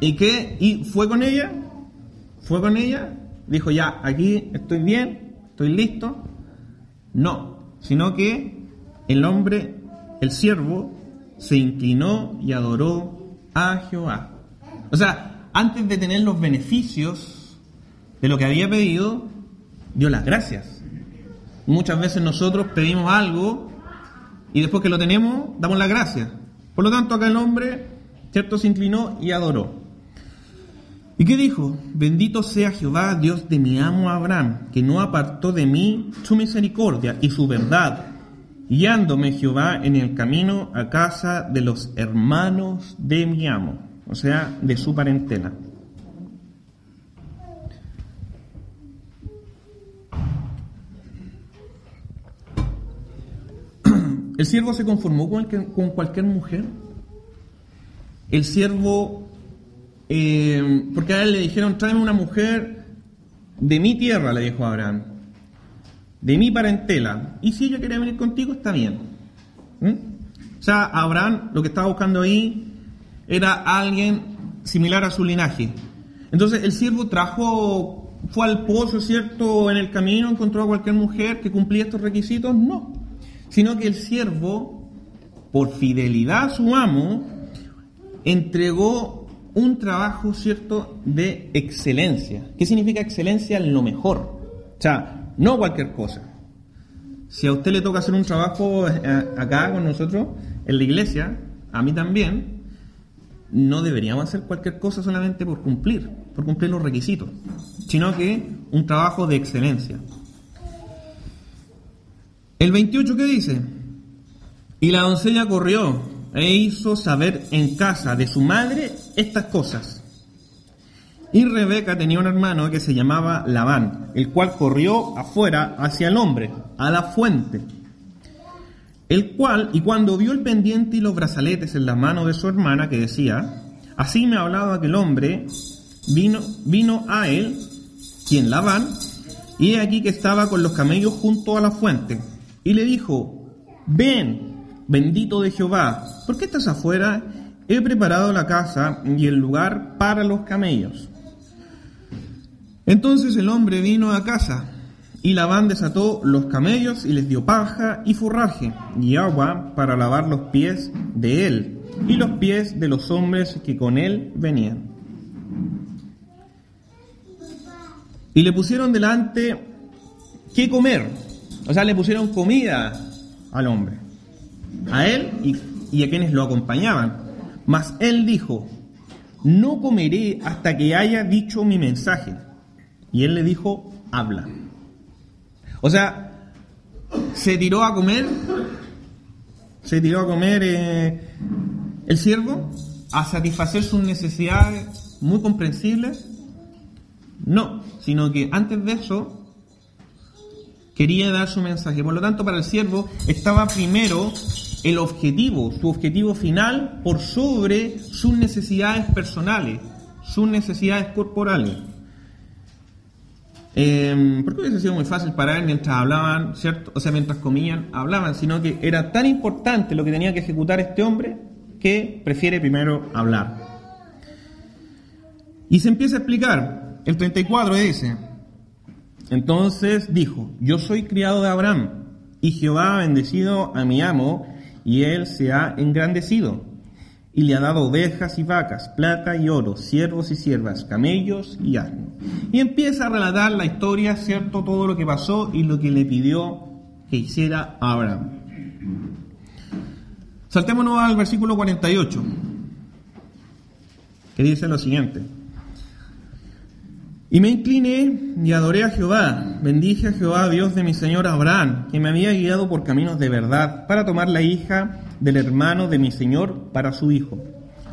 y 0.00 0.14
que 0.14 0.56
y 0.60 0.84
fue 0.84 1.08
con 1.08 1.22
ella, 1.22 1.50
fue 2.42 2.60
con 2.60 2.76
ella, 2.76 3.14
dijo 3.50 3.70
ya, 3.70 4.00
aquí 4.02 4.50
estoy 4.54 4.82
bien, 4.82 5.36
estoy 5.50 5.70
listo. 5.70 6.24
No, 7.12 7.74
sino 7.80 8.14
que 8.14 8.66
el 9.08 9.24
hombre, 9.24 9.74
el 10.20 10.30
siervo, 10.30 10.94
se 11.36 11.56
inclinó 11.56 12.38
y 12.40 12.52
adoró 12.52 13.38
a 13.54 13.88
Jehová. 13.90 14.30
O 14.90 14.96
sea, 14.96 15.48
antes 15.52 15.88
de 15.88 15.98
tener 15.98 16.20
los 16.20 16.40
beneficios 16.40 17.58
de 18.22 18.28
lo 18.28 18.38
que 18.38 18.44
había 18.44 18.70
pedido, 18.70 19.26
dio 19.94 20.08
las 20.10 20.24
gracias. 20.24 20.82
Muchas 21.66 21.98
veces 21.98 22.22
nosotros 22.22 22.68
pedimos 22.74 23.10
algo 23.10 23.70
y 24.52 24.60
después 24.60 24.82
que 24.82 24.88
lo 24.88 24.98
tenemos, 24.98 25.50
damos 25.58 25.78
la 25.78 25.86
gracia. 25.86 26.30
Por 26.74 26.84
lo 26.84 26.90
tanto, 26.90 27.14
acá 27.14 27.26
el 27.26 27.36
hombre, 27.36 27.86
¿cierto?, 28.32 28.58
se 28.58 28.68
inclinó 28.68 29.18
y 29.20 29.32
adoró. 29.32 29.79
¿Y 31.20 31.26
qué 31.26 31.36
dijo? 31.36 31.76
Bendito 31.92 32.42
sea 32.42 32.70
Jehová, 32.70 33.14
Dios 33.14 33.46
de 33.50 33.58
mi 33.58 33.78
amo 33.78 34.08
Abraham, 34.08 34.70
que 34.72 34.82
no 34.82 35.02
apartó 35.02 35.52
de 35.52 35.66
mí 35.66 36.12
su 36.22 36.34
misericordia 36.34 37.18
y 37.20 37.28
su 37.28 37.46
verdad, 37.46 38.06
guiándome 38.70 39.32
Jehová 39.32 39.84
en 39.84 39.96
el 39.96 40.14
camino 40.14 40.70
a 40.72 40.88
casa 40.88 41.42
de 41.42 41.60
los 41.60 41.92
hermanos 41.96 42.96
de 42.96 43.26
mi 43.26 43.46
amo, 43.46 43.76
o 44.06 44.14
sea, 44.14 44.58
de 44.62 44.78
su 44.78 44.94
parentela. 44.94 45.52
¿El 54.38 54.46
siervo 54.46 54.72
se 54.72 54.86
conformó 54.86 55.28
con, 55.28 55.44
con 55.44 55.90
cualquier 55.90 56.24
mujer? 56.24 56.64
El 58.30 58.44
siervo, 58.46 59.28
eh, 60.10 60.84
porque 60.94 61.14
a 61.14 61.22
él 61.22 61.32
le 61.32 61.38
dijeron, 61.38 61.78
tráeme 61.78 62.02
una 62.02 62.12
mujer 62.12 62.84
de 63.58 63.80
mi 63.80 63.96
tierra, 63.96 64.34
le 64.34 64.42
dijo 64.42 64.66
Abraham, 64.66 65.04
de 66.20 66.36
mi 66.36 66.50
parentela. 66.50 67.38
Y 67.40 67.52
si 67.52 67.66
ella 67.66 67.80
quería 67.80 67.98
venir 67.98 68.18
contigo, 68.18 68.52
está 68.52 68.72
bien. 68.72 68.98
¿Mm? 69.80 69.94
O 70.58 70.62
sea, 70.62 70.84
Abraham 70.84 71.52
lo 71.54 71.62
que 71.62 71.68
estaba 71.68 71.86
buscando 71.86 72.20
ahí 72.20 72.74
era 73.26 73.54
alguien 73.54 74.20
similar 74.64 75.04
a 75.04 75.10
su 75.10 75.24
linaje. 75.24 75.70
Entonces 76.30 76.62
el 76.64 76.72
siervo 76.72 77.08
trajo, 77.08 78.18
fue 78.28 78.46
al 78.46 78.66
pozo, 78.66 79.00
¿cierto? 79.00 79.70
En 79.70 79.78
el 79.78 79.90
camino 79.90 80.28
encontró 80.28 80.64
a 80.64 80.66
cualquier 80.66 80.94
mujer 80.94 81.40
que 81.40 81.50
cumplía 81.50 81.84
estos 81.84 82.02
requisitos. 82.02 82.54
No 82.54 83.00
sino 83.50 83.76
que 83.76 83.86
el 83.86 83.94
siervo, 83.94 84.88
por 85.52 85.74
fidelidad 85.74 86.44
a 86.44 86.50
su 86.50 86.74
amo, 86.74 87.26
entregó 88.24 89.19
un 89.54 89.78
trabajo, 89.78 90.32
¿cierto?, 90.34 91.00
de 91.04 91.50
excelencia. 91.54 92.50
¿Qué 92.58 92.66
significa 92.66 93.00
excelencia? 93.00 93.58
Lo 93.60 93.82
mejor. 93.82 94.18
O 94.18 94.82
sea, 94.82 95.32
no 95.36 95.58
cualquier 95.58 95.92
cosa. 95.92 96.22
Si 97.28 97.46
a 97.46 97.52
usted 97.52 97.72
le 97.72 97.80
toca 97.80 98.00
hacer 98.00 98.14
un 98.14 98.24
trabajo 98.24 98.88
eh, 98.88 99.28
acá 99.36 99.72
con 99.72 99.84
nosotros, 99.84 100.28
en 100.66 100.78
la 100.78 100.84
iglesia, 100.84 101.38
a 101.72 101.82
mí 101.82 101.92
también, 101.92 102.62
no 103.52 103.82
deberíamos 103.82 104.24
hacer 104.24 104.42
cualquier 104.42 104.78
cosa 104.78 105.02
solamente 105.02 105.44
por 105.44 105.62
cumplir, 105.62 106.08
por 106.34 106.44
cumplir 106.44 106.70
los 106.70 106.82
requisitos, 106.82 107.30
sino 107.88 108.16
que 108.16 108.48
un 108.70 108.86
trabajo 108.86 109.26
de 109.26 109.36
excelencia. 109.36 109.98
El 112.58 112.72
28 112.72 113.16
¿qué 113.16 113.24
dice, 113.24 113.60
y 114.80 114.90
la 114.90 115.00
doncella 115.00 115.46
corrió 115.46 116.02
e 116.34 116.52
hizo 116.52 116.94
saber 116.94 117.46
en 117.50 117.76
casa 117.76 118.14
de 118.16 118.26
su 118.26 118.40
madre 118.40 118.92
estas 119.20 119.44
cosas. 119.46 120.02
Y 121.32 121.44
Rebeca 121.44 121.96
tenía 121.96 122.18
un 122.18 122.26
hermano 122.26 122.70
que 122.70 122.80
se 122.80 122.94
llamaba 122.94 123.44
Labán, 123.46 124.10
el 124.14 124.30
cual 124.30 124.54
corrió 124.56 125.16
afuera 125.16 125.76
hacia 125.78 126.08
el 126.08 126.16
hombre, 126.16 126.50
a 126.76 126.90
la 126.90 127.04
fuente. 127.04 127.60
El 129.08 129.32
cual, 129.36 129.70
y 129.72 129.80
cuando 129.80 130.16
vio 130.16 130.32
el 130.32 130.40
pendiente 130.40 130.96
y 130.96 131.00
los 131.00 131.14
brazaletes 131.14 131.74
en 131.74 131.86
la 131.86 131.94
mano 131.94 132.24
de 132.24 132.34
su 132.34 132.48
hermana, 132.48 132.88
que 132.88 132.98
decía, 132.98 133.62
así 133.96 134.26
me 134.26 134.36
ha 134.36 134.40
hablado 134.40 134.72
aquel 134.72 134.94
hombre, 134.94 135.46
vino, 136.08 136.40
vino 136.64 137.04
a 137.08 137.28
él, 137.28 137.56
quien 138.28 138.50
Labán, 138.50 138.88
y 139.58 139.74
aquí 139.74 140.02
que 140.02 140.08
estaba 140.08 140.48
con 140.48 140.62
los 140.62 140.72
camellos 140.72 141.12
junto 141.12 141.58
a 141.58 141.60
la 141.60 141.70
fuente 141.70 142.18
y 142.64 142.72
le 142.72 142.84
dijo, 142.84 143.46
ven, 143.86 144.84
bendito 144.88 145.42
de 145.42 145.50
Jehová, 145.50 146.04
¿por 146.26 146.36
qué 146.38 146.46
estás 146.46 146.66
afuera? 146.66 147.22
He 147.72 147.80
preparado 147.80 148.32
la 148.32 148.48
casa 148.48 149.00
y 149.04 149.28
el 149.28 149.36
lugar 149.36 149.96
para 149.96 150.24
los 150.24 150.40
camellos. 150.40 151.08
Entonces 152.84 153.36
el 153.36 153.48
hombre 153.48 153.80
vino 153.80 154.10
a 154.10 154.24
casa, 154.24 154.64
y 155.22 155.34
Labán 155.34 155.68
desató 155.68 156.20
los 156.24 156.46
camellos 156.46 157.04
y 157.04 157.12
les 157.12 157.28
dio 157.28 157.46
paja 157.46 158.02
y 158.04 158.14
forraje 158.14 158.72
y 159.00 159.14
agua 159.14 159.72
para 159.76 159.96
lavar 159.96 160.26
los 160.26 160.50
pies 160.50 160.90
de 161.14 161.46
él 161.46 161.78
y 162.08 162.14
los 162.14 162.32
pies 162.40 162.80
de 162.80 162.88
los 162.88 163.08
hombres 163.12 163.60
que 163.64 163.76
con 163.76 163.98
él 163.98 164.32
venían. 164.34 164.90
Y 168.34 168.42
le 168.42 168.52
pusieron 168.52 168.92
delante 168.92 169.56
qué 170.56 170.68
comer, 170.68 171.08
o 171.68 171.72
sea, 171.72 171.84
le 171.84 171.94
pusieron 171.94 172.32
comida 172.32 173.00
al 173.52 173.68
hombre, 173.68 173.96
a 174.90 175.06
él 175.06 175.30
y, 175.44 175.56
y 175.92 176.02
a 176.02 176.10
quienes 176.10 176.32
lo 176.32 176.42
acompañaban. 176.42 177.29
Mas 177.66 177.94
él 178.00 178.26
dijo, 178.26 178.66
no 179.44 179.80
comeré 179.80 180.38
hasta 180.44 180.76
que 180.76 180.94
haya 180.94 181.24
dicho 181.24 181.64
mi 181.64 181.78
mensaje. 181.78 182.34
Y 183.12 183.24
él 183.24 183.34
le 183.34 183.42
dijo, 183.42 183.92
habla. 184.12 184.48
O 185.80 185.90
sea, 185.90 186.52
se 187.34 187.56
tiró 187.56 187.84
a 187.84 187.94
comer, 187.94 188.26
se 189.82 190.00
tiró 190.00 190.20
a 190.20 190.26
comer 190.26 190.62
eh, 190.64 191.20
el 192.06 192.18
siervo, 192.18 192.70
a 193.12 193.24
satisfacer 193.24 193.82
sus 193.82 194.02
necesidades 194.02 195.18
muy 195.20 195.40
comprensibles. 195.40 196.26
No, 197.44 197.82
sino 198.00 198.30
que 198.32 198.50
antes 198.52 198.84
de 198.84 198.92
eso 198.92 199.40
quería 200.94 201.32
dar 201.32 201.48
su 201.48 201.62
mensaje. 201.62 202.04
Por 202.04 202.12
lo 202.12 202.20
tanto, 202.20 202.44
para 202.44 202.58
el 202.58 202.64
siervo 202.64 203.08
estaba 203.26 203.66
primero 203.66 204.32
el 204.82 204.98
objetivo, 204.98 205.72
su 205.72 205.88
objetivo 205.88 206.34
final, 206.34 207.00
por 207.04 207.20
sobre 207.20 207.98
sus 207.98 208.36
necesidades 208.36 209.06
personales, 209.06 209.80
sus 210.22 210.48
necesidades 210.48 211.08
corporales. 211.14 211.76
Eh, 213.74 214.42
porque 214.44 214.62
hubiese 214.62 214.80
sido 214.80 214.94
muy 214.94 215.04
fácil 215.04 215.32
para 215.32 215.56
él 215.56 215.64
mientras 215.64 215.96
hablaban, 215.96 216.56
¿cierto? 216.56 216.92
O 216.94 217.00
sea, 217.00 217.12
mientras 217.12 217.38
comían, 217.38 217.88
hablaban, 217.92 218.34
sino 218.34 218.60
que 218.60 218.78
era 218.82 219.12
tan 219.12 219.26
importante 219.26 219.94
lo 219.94 220.04
que 220.04 220.10
tenía 220.10 220.34
que 220.34 220.40
ejecutar 220.40 220.80
este 220.80 221.02
hombre 221.02 221.36
que 221.78 222.20
prefiere 222.24 222.60
primero 222.60 223.10
hablar. 223.14 223.56
Y 225.68 225.80
se 225.80 225.88
empieza 225.88 226.16
a 226.16 226.18
explicar. 226.18 227.00
El 227.04 227.16
34 227.16 227.74
dice, 227.76 228.16
entonces 229.30 230.12
dijo, 230.12 230.50
yo 230.60 230.78
soy 230.78 231.04
criado 231.04 231.42
de 231.42 231.48
Abraham, 231.48 232.00
y 232.40 232.52
Jehová 232.52 232.96
ha 232.96 232.98
bendecido 232.98 233.74
a 233.76 233.84
mi 233.84 234.02
amo, 234.02 234.46
y 234.84 235.02
él 235.02 235.26
se 235.26 235.52
ha 235.52 235.74
engrandecido 235.76 236.64
y 237.32 237.44
le 237.44 237.54
ha 237.54 237.60
dado 237.60 237.82
ovejas 237.82 238.38
y 238.38 238.42
vacas, 238.42 238.88
plata 238.90 239.36
y 239.36 239.48
oro, 239.48 239.76
siervos 239.76 240.30
y 240.30 240.36
siervas, 240.36 240.84
camellos 240.84 241.58
y 241.62 241.76
asnos. 241.76 242.08
Y 242.50 242.60
empieza 242.60 243.06
a 243.06 243.08
relatar 243.08 243.52
la 243.52 243.64
historia, 243.64 244.16
¿cierto? 244.16 244.64
Todo 244.64 244.86
lo 244.86 244.96
que 244.96 245.06
pasó 245.06 245.50
y 245.52 245.62
lo 245.62 245.78
que 245.78 245.90
le 245.90 246.04
pidió 246.04 246.68
que 247.08 247.16
hiciera 247.16 247.76
Abraham. 247.80 248.30
Saltémonos 250.48 250.98
al 250.98 251.16
versículo 251.16 251.54
48, 251.54 252.22
que 254.36 254.42
dice 254.42 254.66
lo 254.66 254.78
siguiente. 254.78 255.22
Y 257.32 257.40
me 257.40 257.48
incliné 257.48 258.34
y 258.42 258.52
adoré 258.52 258.82
a 258.82 258.90
Jehová, 258.90 259.60
bendije 259.62 260.08
a 260.08 260.12
Jehová, 260.12 260.48
Dios 260.48 260.74
de 260.74 260.82
mi 260.82 260.94
Señor 260.94 261.28
Abraham, 261.28 261.86
que 261.92 262.00
me 262.00 262.08
había 262.08 262.32
guiado 262.32 262.68
por 262.68 262.82
caminos 262.82 263.20
de 263.20 263.28
verdad, 263.28 263.86
para 263.86 264.04
tomar 264.04 264.28
la 264.28 264.42
hija 264.42 265.02
del 265.20 265.36
hermano 265.36 265.86
de 265.86 266.00
mi 266.00 266.10
Señor 266.10 266.72
para 266.72 266.92
su 266.92 267.12
hijo. 267.12 267.38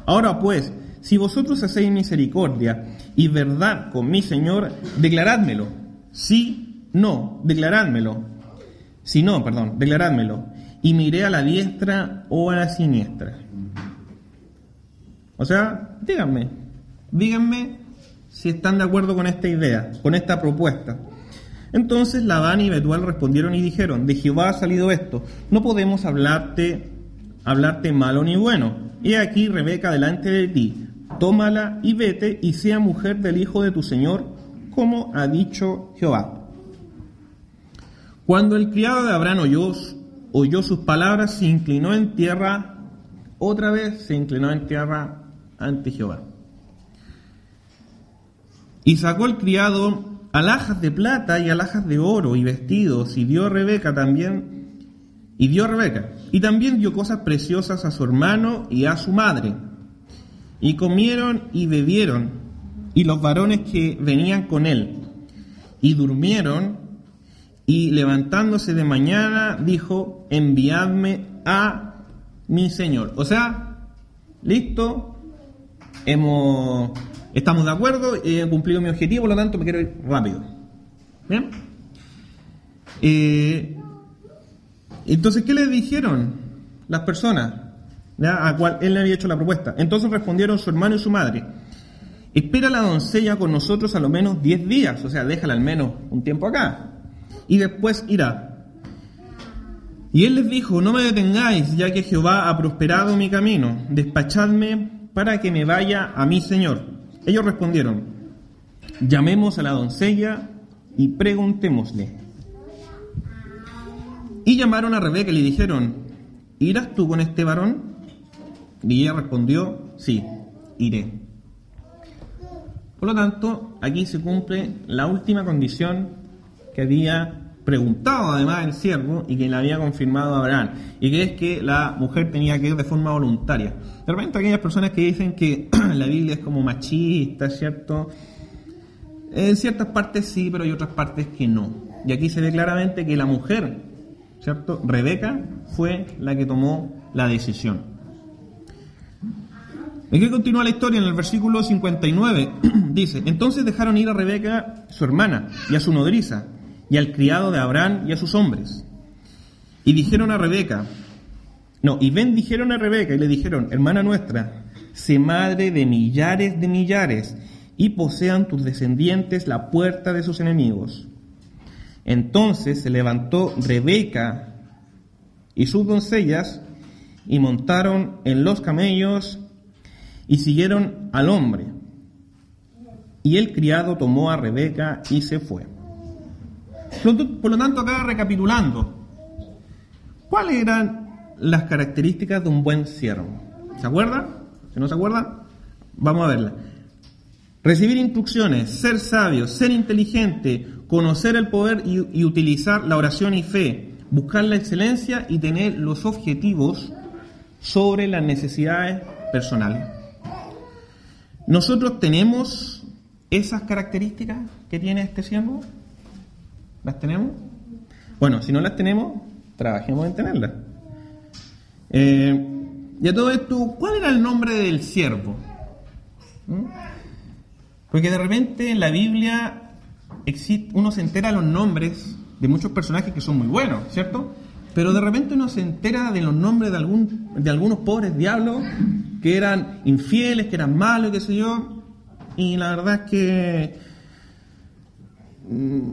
Ahora 0.08 0.40
pues, 0.40 0.74
si 1.02 1.18
vosotros 1.18 1.62
hacéis 1.62 1.92
misericordia 1.92 2.98
y 3.16 3.28
verdad 3.28 3.92
con 3.92 4.10
mi 4.10 4.24
Señor, 4.24 4.72
declarádmelo. 4.98 5.68
Sí, 6.12 6.88
no, 6.94 7.40
declarádmelo. 7.44 8.24
Si 9.04 9.22
no, 9.22 9.44
perdón, 9.44 9.78
declarádmelo. 9.78 10.48
Y 10.82 10.96
miré 10.96 11.26
a 11.26 11.30
la 11.30 11.44
diestra 11.44 12.26
o 12.30 12.50
a 12.50 12.56
la 12.56 12.70
siniestra. 12.70 13.38
O 15.38 15.46
sea, 15.46 16.00
díganme, 16.02 16.50
díganme 17.12 17.87
si 18.38 18.50
están 18.50 18.78
de 18.78 18.84
acuerdo 18.84 19.16
con 19.16 19.26
esta 19.26 19.48
idea, 19.48 19.90
con 20.04 20.14
esta 20.14 20.40
propuesta. 20.40 21.00
Entonces 21.74 22.24
Labán 22.24 22.62
y 22.62 22.70
Betuel 22.70 23.02
respondieron 23.02 23.56
y 23.56 23.64
dijeron, 23.64 24.06
de 24.06 24.14
Jehová 24.14 24.50
ha 24.50 24.54
salido 24.54 24.92
esto, 24.92 25.24
no 25.50 25.64
podemos 25.64 26.06
hablarte, 26.06 26.88
hablarte 27.44 27.92
malo 27.92 28.24
ni 28.24 28.36
bueno. 28.36 28.76
He 29.04 29.18
aquí 29.18 29.48
Rebeca 29.48 29.90
delante 29.90 30.30
de 30.30 30.48
ti, 30.50 30.88
tómala 31.20 31.80
y 31.82 31.96
vete 31.96 32.38
y 32.40 32.54
sea 32.54 32.78
mujer 32.78 33.18
del 33.18 33.38
hijo 33.38 33.64
de 33.64 33.72
tu 33.72 33.82
Señor, 33.82 34.24
como 34.70 35.12
ha 35.16 35.28
dicho 35.28 35.96
Jehová. 35.98 36.44
Cuando 38.28 38.56
el 38.56 38.70
criado 38.70 39.04
de 39.04 39.14
Abraham 39.14 39.40
oyó, 39.40 39.72
oyó 40.32 40.62
sus 40.62 40.80
palabras, 40.80 41.34
se 41.40 41.48
inclinó 41.48 41.92
en 41.92 42.16
tierra, 42.16 42.76
otra 43.40 43.72
vez 43.72 44.04
se 44.04 44.14
inclinó 44.14 44.52
en 44.52 44.68
tierra 44.68 45.24
ante 45.58 45.90
Jehová. 45.90 46.27
Y 48.88 48.96
sacó 48.96 49.26
el 49.26 49.36
criado 49.36 50.02
alhajas 50.32 50.80
de 50.80 50.92
plata 50.92 51.40
y 51.40 51.50
alhajas 51.50 51.86
de 51.90 52.00
oro 52.00 52.38
y 52.38 52.46
vestidos, 52.46 53.18
y 53.18 53.26
dio 53.26 53.48
a 53.48 53.50
Rebeca 53.50 53.94
también, 53.94 54.78
y 55.38 55.50
dio 55.50 55.66
a 55.66 55.68
Rebeca, 55.68 56.14
y 56.32 56.40
también 56.40 56.80
dio 56.80 56.94
cosas 56.94 57.20
preciosas 57.26 57.84
a 57.84 57.92
su 57.92 58.06
hermano 58.06 58.66
y 58.70 58.86
a 58.86 58.96
su 58.96 59.12
madre. 59.12 59.56
Y 60.62 60.78
comieron 60.78 61.50
y 61.52 61.66
bebieron, 61.66 62.30
y 62.94 63.04
los 63.04 63.22
varones 63.22 63.70
que 63.70 63.98
venían 64.00 64.48
con 64.48 64.66
él, 64.66 65.02
y 65.82 65.94
durmieron, 65.94 66.78
y 67.66 67.92
levantándose 67.92 68.74
de 68.74 68.86
mañana 68.86 69.58
dijo, 69.58 70.30
enviadme 70.30 71.26
a 71.44 72.06
mi 72.48 72.70
Señor. 72.70 73.12
O 73.18 73.26
sea, 73.26 73.80
listo, 74.44 75.20
hemos 76.06 76.98
Estamos 77.38 77.66
de 77.66 77.72
acuerdo, 77.72 78.16
he 78.24 78.50
cumplido 78.50 78.82
mi 78.82 78.90
objetivo, 78.90 79.22
por 79.22 79.30
lo 79.30 79.36
tanto 79.36 79.60
me 79.60 79.64
quiero 79.64 79.80
ir 79.80 79.96
rápido. 80.08 80.44
¿Bien? 81.30 81.52
Eh, 83.00 83.78
entonces, 85.06 85.44
¿qué 85.44 85.54
le 85.54 85.68
dijeron 85.68 86.34
las 86.88 87.02
personas 87.02 87.54
a 88.24 88.58
cual 88.58 88.80
él 88.82 88.96
le 88.96 89.02
había 89.02 89.14
hecho 89.14 89.28
la 89.28 89.36
propuesta? 89.36 89.76
Entonces 89.78 90.10
respondieron 90.10 90.58
su 90.58 90.72
hermano 90.72 90.96
y 90.96 91.00
su 91.00 91.12
madre. 91.12 91.46
Espera 92.34 92.72
la 92.72 92.82
doncella 92.82 93.36
con 93.36 93.52
nosotros 93.52 93.94
a 93.94 94.00
lo 94.00 94.10
menos 94.10 94.42
10 94.42 94.68
días, 94.68 95.06
o 95.06 95.10
sea, 95.12 95.24
déjala 95.24 95.54
al 95.54 95.62
menos 95.62 95.92
un 96.10 96.24
tiempo 96.24 96.48
acá, 96.48 96.90
y 97.48 97.60
después 97.60 98.04
irá. 98.08 98.66
Y 100.12 100.26
él 100.26 100.34
les 100.34 100.50
dijo, 100.50 100.82
no 100.82 100.92
me 100.92 101.04
detengáis, 101.04 101.78
ya 101.78 101.94
que 101.94 102.02
Jehová 102.02 102.50
ha 102.50 102.58
prosperado 102.58 103.16
mi 103.16 103.30
camino, 103.30 103.78
despachadme 103.92 105.10
para 105.14 105.40
que 105.40 105.52
me 105.52 105.66
vaya 105.66 106.14
a 106.16 106.26
mi 106.26 106.42
Señor. 106.42 106.98
Ellos 107.28 107.44
respondieron, 107.44 108.04
llamemos 109.02 109.60
a 109.60 109.62
la 109.62 109.72
doncella 109.72 110.50
y 110.96 111.10
preguntémosle. 111.10 112.10
Y 114.46 114.56
llamaron 114.56 114.94
a 114.94 115.02
Rebeca 115.02 115.30
y 115.30 115.34
le 115.34 115.42
dijeron, 115.42 115.94
¿irás 116.58 116.96
tú 116.96 117.06
con 117.06 117.20
este 117.20 117.44
varón? 117.44 117.98
Y 118.82 119.02
ella 119.02 119.12
respondió, 119.12 119.92
sí, 119.98 120.24
iré. 120.78 121.12
Por 122.98 123.10
lo 123.10 123.14
tanto, 123.14 123.78
aquí 123.82 124.06
se 124.06 124.22
cumple 124.22 124.70
la 124.88 125.06
última 125.08 125.44
condición 125.44 126.12
que 126.74 126.84
había 126.84 127.47
preguntado 127.68 128.32
además 128.32 128.66
el 128.66 128.72
siervo 128.72 129.26
y 129.28 129.36
que 129.36 129.50
le 129.50 129.56
había 129.58 129.78
confirmado 129.78 130.36
a 130.36 130.40
Abraham, 130.40 130.70
y 131.02 131.12
que 131.12 131.24
es 131.24 131.32
que 131.34 131.62
la 131.62 131.98
mujer 132.00 132.32
tenía 132.32 132.58
que 132.62 132.70
ir 132.70 132.78
de 132.78 132.86
forma 132.86 133.12
voluntaria. 133.12 133.74
De 134.06 134.14
repente 134.14 134.40
aquellas 134.40 134.60
personas 134.60 134.92
que 134.92 135.02
dicen 135.02 135.34
que 135.34 135.68
la 135.94 136.06
Biblia 136.06 136.36
es 136.36 136.40
como 136.40 136.62
machista, 136.62 137.50
¿cierto? 137.50 138.08
En 139.34 139.58
ciertas 139.58 139.88
partes 139.88 140.30
sí, 140.30 140.50
pero 140.50 140.64
hay 140.64 140.72
otras 140.72 140.92
partes 140.92 141.28
que 141.28 141.46
no. 141.46 141.84
Y 142.06 142.14
aquí 142.14 142.30
se 142.30 142.40
ve 142.40 142.54
claramente 142.54 143.06
que 143.06 143.18
la 143.18 143.26
mujer, 143.26 143.80
¿cierto? 144.40 144.82
Rebeca 144.86 145.38
fue 145.76 146.06
la 146.22 146.38
que 146.38 146.46
tomó 146.46 146.96
la 147.14 147.28
decisión. 147.28 147.82
Aquí 150.10 150.30
continúa 150.30 150.64
la 150.64 150.70
historia 150.70 151.02
en 151.02 151.06
el 151.06 151.14
versículo 151.14 151.62
59. 151.62 152.50
Dice, 152.92 153.24
entonces 153.26 153.66
dejaron 153.66 153.98
ir 153.98 154.08
a 154.08 154.14
Rebeca, 154.14 154.86
su 154.88 155.04
hermana, 155.04 155.50
y 155.70 155.76
a 155.76 155.82
su 155.82 155.92
nodriza, 155.92 156.46
y 156.90 156.98
al 156.98 157.12
criado 157.12 157.52
de 157.52 157.60
Abraham 157.60 158.06
y 158.08 158.14
a 158.14 158.18
sus 158.18 158.36
hombres. 158.36 158.86
Y 159.84 159.94
dijeron 159.94 160.32
a 160.32 160.38
Rebeca, 160.38 160.86
no, 161.82 161.98
y 162.02 162.10
ven 162.10 162.36
dijeron 162.36 162.72
a 162.72 162.78
Rebeca 162.78 163.14
y 163.14 163.18
le 163.18 163.28
dijeron, 163.28 163.70
hermana 163.72 164.04
nuestra, 164.04 164.66
sé 164.94 165.20
madre 165.20 165.72
de 165.72 165.86
millares 165.86 166.60
de 166.60 166.68
millares, 166.68 167.38
y 167.78 167.90
posean 167.90 168.48
tus 168.48 168.64
descendientes 168.64 169.48
la 169.48 169.70
puerta 169.70 170.12
de 170.12 170.24
sus 170.24 170.40
enemigos. 170.40 171.08
Entonces 172.06 172.82
se 172.82 172.90
levantó 172.90 173.54
Rebeca 173.58 174.56
y 175.54 175.68
sus 175.68 175.86
doncellas 175.86 176.62
y 177.28 177.40
montaron 177.40 178.22
en 178.26 178.44
los 178.44 178.62
camellos 178.62 179.40
y 180.28 180.40
siguieron 180.40 181.10
al 181.14 181.30
hombre. 181.30 181.68
Y 183.24 183.38
el 183.38 183.54
criado 183.54 183.98
tomó 183.98 184.32
a 184.32 184.38
Rebeca 184.38 185.02
y 185.10 185.22
se 185.22 185.40
fue. 185.40 185.68
Por 187.42 187.52
lo 187.52 187.58
tanto, 187.58 187.82
acá 187.82 188.04
recapitulando, 188.04 189.06
¿cuáles 190.30 190.62
eran 190.62 191.34
las 191.38 191.64
características 191.64 192.44
de 192.44 192.50
un 192.50 192.64
buen 192.64 192.88
siervo? 192.88 193.30
¿Se 193.80 193.88
acuerda? 193.88 194.44
Si 194.74 194.80
no 194.80 194.88
se 194.88 194.94
acuerda, 194.94 195.44
vamos 195.94 196.26
a 196.26 196.28
verla. 196.28 196.54
Recibir 197.64 197.98
instrucciones, 197.98 198.70
ser 198.70 199.00
sabio, 199.00 199.48
ser 199.48 199.72
inteligente, 199.72 200.68
conocer 200.88 201.36
el 201.36 201.50
poder 201.50 201.84
y, 201.86 202.08
y, 202.14 202.24
utilizar 202.24 202.84
la 202.86 202.96
oración 202.96 203.34
y 203.34 203.44
fe, 203.44 203.94
buscar 204.10 204.44
la 204.46 204.56
excelencia 204.56 205.26
y 205.28 205.40
tener 205.40 205.78
los 205.78 206.06
objetivos 206.06 206.94
sobre 207.60 208.08
las 208.08 208.24
necesidades 208.24 209.02
personales. 209.32 209.84
Nosotros 211.48 212.00
tenemos 212.00 212.86
esas 213.30 213.64
características 213.64 214.38
que 214.70 214.80
tiene 214.80 215.02
este 215.02 215.24
siervo. 215.24 215.62
¿Las 216.84 217.00
tenemos? 217.00 217.32
Bueno, 218.20 218.42
si 218.42 218.52
no 218.52 218.62
las 218.62 218.76
tenemos, 218.76 219.22
trabajemos 219.56 220.06
en 220.08 220.16
tenerlas. 220.16 220.52
Eh, 221.90 222.48
y 223.02 223.08
a 223.08 223.14
todo 223.14 223.32
esto, 223.32 223.76
¿cuál 223.80 223.98
era 223.98 224.10
el 224.10 224.22
nombre 224.22 224.54
del 224.54 224.82
siervo? 224.82 225.36
¿Mm? 226.48 226.66
Porque 227.92 228.10
de 228.10 228.18
repente 228.18 228.72
en 228.72 228.80
la 228.80 228.90
Biblia 228.90 229.72
existe, 230.26 230.72
uno 230.74 230.92
se 230.92 231.02
entera 231.02 231.32
los 231.32 231.44
nombres 231.44 232.16
de 232.40 232.48
muchos 232.48 232.72
personajes 232.72 233.14
que 233.14 233.22
son 233.22 233.38
muy 233.38 233.48
buenos, 233.48 233.84
¿cierto? 233.92 234.34
Pero 234.74 234.94
de 234.94 235.02
repente 235.02 235.34
uno 235.34 235.48
se 235.48 235.62
entera 235.62 236.12
de 236.12 236.22
los 236.22 236.36
nombres 236.36 236.72
de, 236.72 236.78
algún, 236.78 237.32
de 237.36 237.50
algunos 237.50 237.80
pobres 237.80 238.16
diablos 238.16 238.62
que 239.22 239.38
eran 239.38 239.82
infieles, 239.86 240.48
que 240.48 240.56
eran 240.56 240.78
malos, 240.78 241.12
qué 241.12 241.20
sé 241.20 241.36
yo. 241.36 241.84
Y 242.36 242.58
la 242.58 242.76
verdad 242.76 243.06
es 243.06 243.10
que 243.10 243.80
mm, 245.50 245.90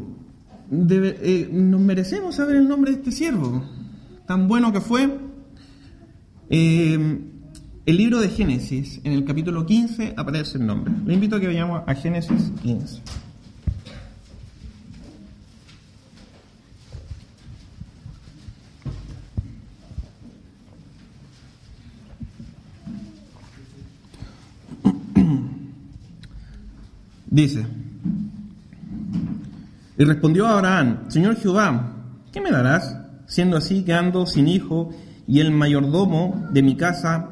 debe, 0.74 1.16
eh, 1.22 1.48
nos 1.50 1.80
merecemos 1.80 2.36
saber 2.36 2.56
el 2.56 2.68
nombre 2.68 2.90
de 2.90 2.98
este 2.98 3.12
siervo, 3.12 3.64
tan 4.26 4.48
bueno 4.48 4.70
que 4.72 4.80
fue. 4.80 5.18
Eh, 6.50 7.20
el 7.86 7.96
libro 7.96 8.20
de 8.20 8.28
Génesis, 8.28 9.00
en 9.04 9.12
el 9.12 9.24
capítulo 9.24 9.64
15, 9.66 10.14
aparece 10.16 10.58
el 10.58 10.66
nombre. 10.66 10.92
Le 11.04 11.14
invito 11.14 11.36
a 11.36 11.40
que 11.40 11.46
vayamos 11.46 11.82
a 11.86 11.94
Génesis 11.94 12.50
15. 12.62 13.00
Dice, 27.30 27.66
y 29.96 30.04
respondió 30.04 30.46
Abraham, 30.46 31.04
Señor 31.08 31.36
Jehová, 31.36 31.92
¿qué 32.32 32.40
me 32.40 32.50
darás? 32.50 32.96
Siendo 33.26 33.56
así 33.56 33.84
que 33.84 33.94
ando 33.94 34.26
sin 34.26 34.48
hijo 34.48 34.90
y 35.26 35.40
el 35.40 35.50
mayordomo 35.50 36.48
de 36.50 36.62
mi 36.62 36.76
casa 36.76 37.30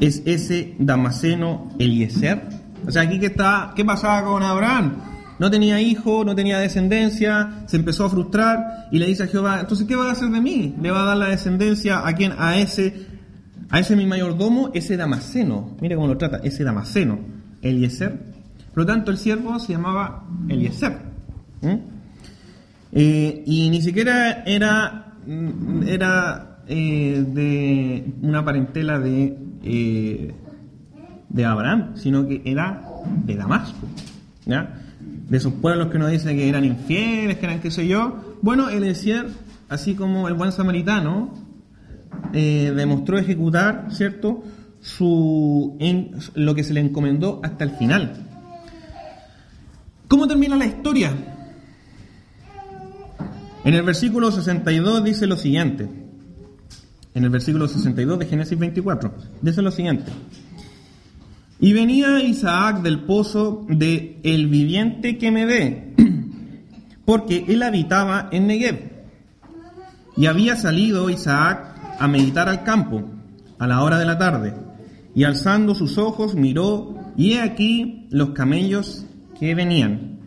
es 0.00 0.22
ese 0.24 0.76
Damaseno 0.78 1.68
Eliezer. 1.78 2.42
O 2.86 2.90
sea, 2.90 3.02
aquí 3.02 3.18
que 3.18 3.26
está, 3.26 3.72
¿qué 3.74 3.84
pasaba 3.84 4.24
con 4.24 4.42
Abraham? 4.42 5.02
No 5.38 5.50
tenía 5.50 5.80
hijo, 5.80 6.24
no 6.24 6.34
tenía 6.34 6.58
descendencia, 6.58 7.62
se 7.66 7.76
empezó 7.76 8.04
a 8.04 8.10
frustrar 8.10 8.88
y 8.90 8.98
le 8.98 9.06
dice 9.06 9.24
a 9.24 9.26
Jehová, 9.26 9.60
entonces 9.60 9.86
¿qué 9.86 9.94
va 9.94 10.08
a 10.08 10.12
hacer 10.12 10.28
de 10.30 10.40
mí? 10.40 10.74
Le 10.80 10.90
va 10.90 11.02
a 11.02 11.06
dar 11.06 11.16
la 11.16 11.28
descendencia 11.28 12.06
a 12.06 12.12
quien, 12.14 12.32
a 12.38 12.56
ese, 12.58 13.06
a 13.70 13.78
ese 13.78 13.94
mi 13.94 14.06
mayordomo, 14.06 14.70
ese 14.74 14.96
Damaseno. 14.96 15.76
Mire 15.80 15.94
cómo 15.96 16.08
lo 16.08 16.16
trata, 16.16 16.38
ese 16.38 16.64
Damaseno, 16.64 17.18
Eliezer. 17.62 18.18
Por 18.74 18.84
lo 18.84 18.86
tanto, 18.86 19.10
el 19.10 19.18
siervo 19.18 19.58
se 19.58 19.72
llamaba 19.72 20.24
Eliezer. 20.48 21.07
Eh, 22.92 23.42
y 23.46 23.70
ni 23.70 23.82
siquiera 23.82 24.42
era, 24.44 25.14
era 25.86 26.62
eh, 26.66 27.24
de 27.26 28.12
una 28.22 28.44
parentela 28.44 28.98
de, 28.98 29.36
eh, 29.62 30.34
de 31.28 31.44
Abraham, 31.44 31.92
sino 31.96 32.26
que 32.26 32.42
era 32.44 32.82
de 33.24 33.36
Damasco. 33.36 33.86
De 34.46 35.36
esos 35.36 35.52
pueblos 35.54 35.88
que 35.88 35.98
nos 35.98 36.10
dicen 36.10 36.36
que 36.36 36.48
eran 36.48 36.64
infieles, 36.64 37.36
que 37.36 37.46
eran 37.46 37.60
qué 37.60 37.70
sé 37.70 37.86
yo. 37.86 38.36
Bueno, 38.40 38.70
Eliezer, 38.70 39.26
así 39.68 39.94
como 39.94 40.26
el 40.28 40.34
buen 40.34 40.52
samaritano, 40.52 41.34
demostró 42.32 43.18
ejecutar, 43.18 43.88
¿cierto?, 43.90 44.42
su, 44.80 45.76
lo 46.34 46.54
que 46.54 46.64
se 46.64 46.72
le 46.72 46.80
encomendó 46.80 47.40
hasta 47.42 47.64
el 47.64 47.70
final. 47.72 48.24
¿Cómo 50.08 50.26
termina 50.26 50.56
la 50.56 50.64
historia? 50.64 51.12
En 53.68 53.74
el 53.74 53.82
versículo 53.82 54.32
62 54.32 55.04
dice 55.04 55.26
lo 55.26 55.36
siguiente. 55.36 55.86
En 57.12 57.22
el 57.22 57.28
versículo 57.28 57.68
62 57.68 58.18
de 58.18 58.24
Génesis 58.24 58.58
24 58.58 59.14
dice 59.42 59.60
lo 59.60 59.70
siguiente. 59.70 60.10
Y 61.60 61.74
venía 61.74 62.22
Isaac 62.22 62.80
del 62.80 63.00
pozo 63.00 63.66
de 63.68 64.20
el 64.22 64.46
viviente 64.46 65.18
que 65.18 65.30
me 65.30 65.44
ve, 65.44 65.94
porque 67.04 67.44
él 67.46 67.62
habitaba 67.62 68.30
en 68.32 68.46
Negev. 68.46 68.90
Y 70.16 70.24
había 70.24 70.56
salido 70.56 71.10
Isaac 71.10 71.98
a 71.98 72.08
meditar 72.08 72.48
al 72.48 72.64
campo 72.64 73.04
a 73.58 73.66
la 73.66 73.82
hora 73.82 73.98
de 73.98 74.06
la 74.06 74.16
tarde, 74.16 74.54
y 75.14 75.24
alzando 75.24 75.74
sus 75.74 75.98
ojos 75.98 76.34
miró, 76.34 77.12
y 77.18 77.34
he 77.34 77.42
aquí 77.42 78.06
los 78.08 78.30
camellos 78.30 79.04
que 79.38 79.54
venían. 79.54 80.20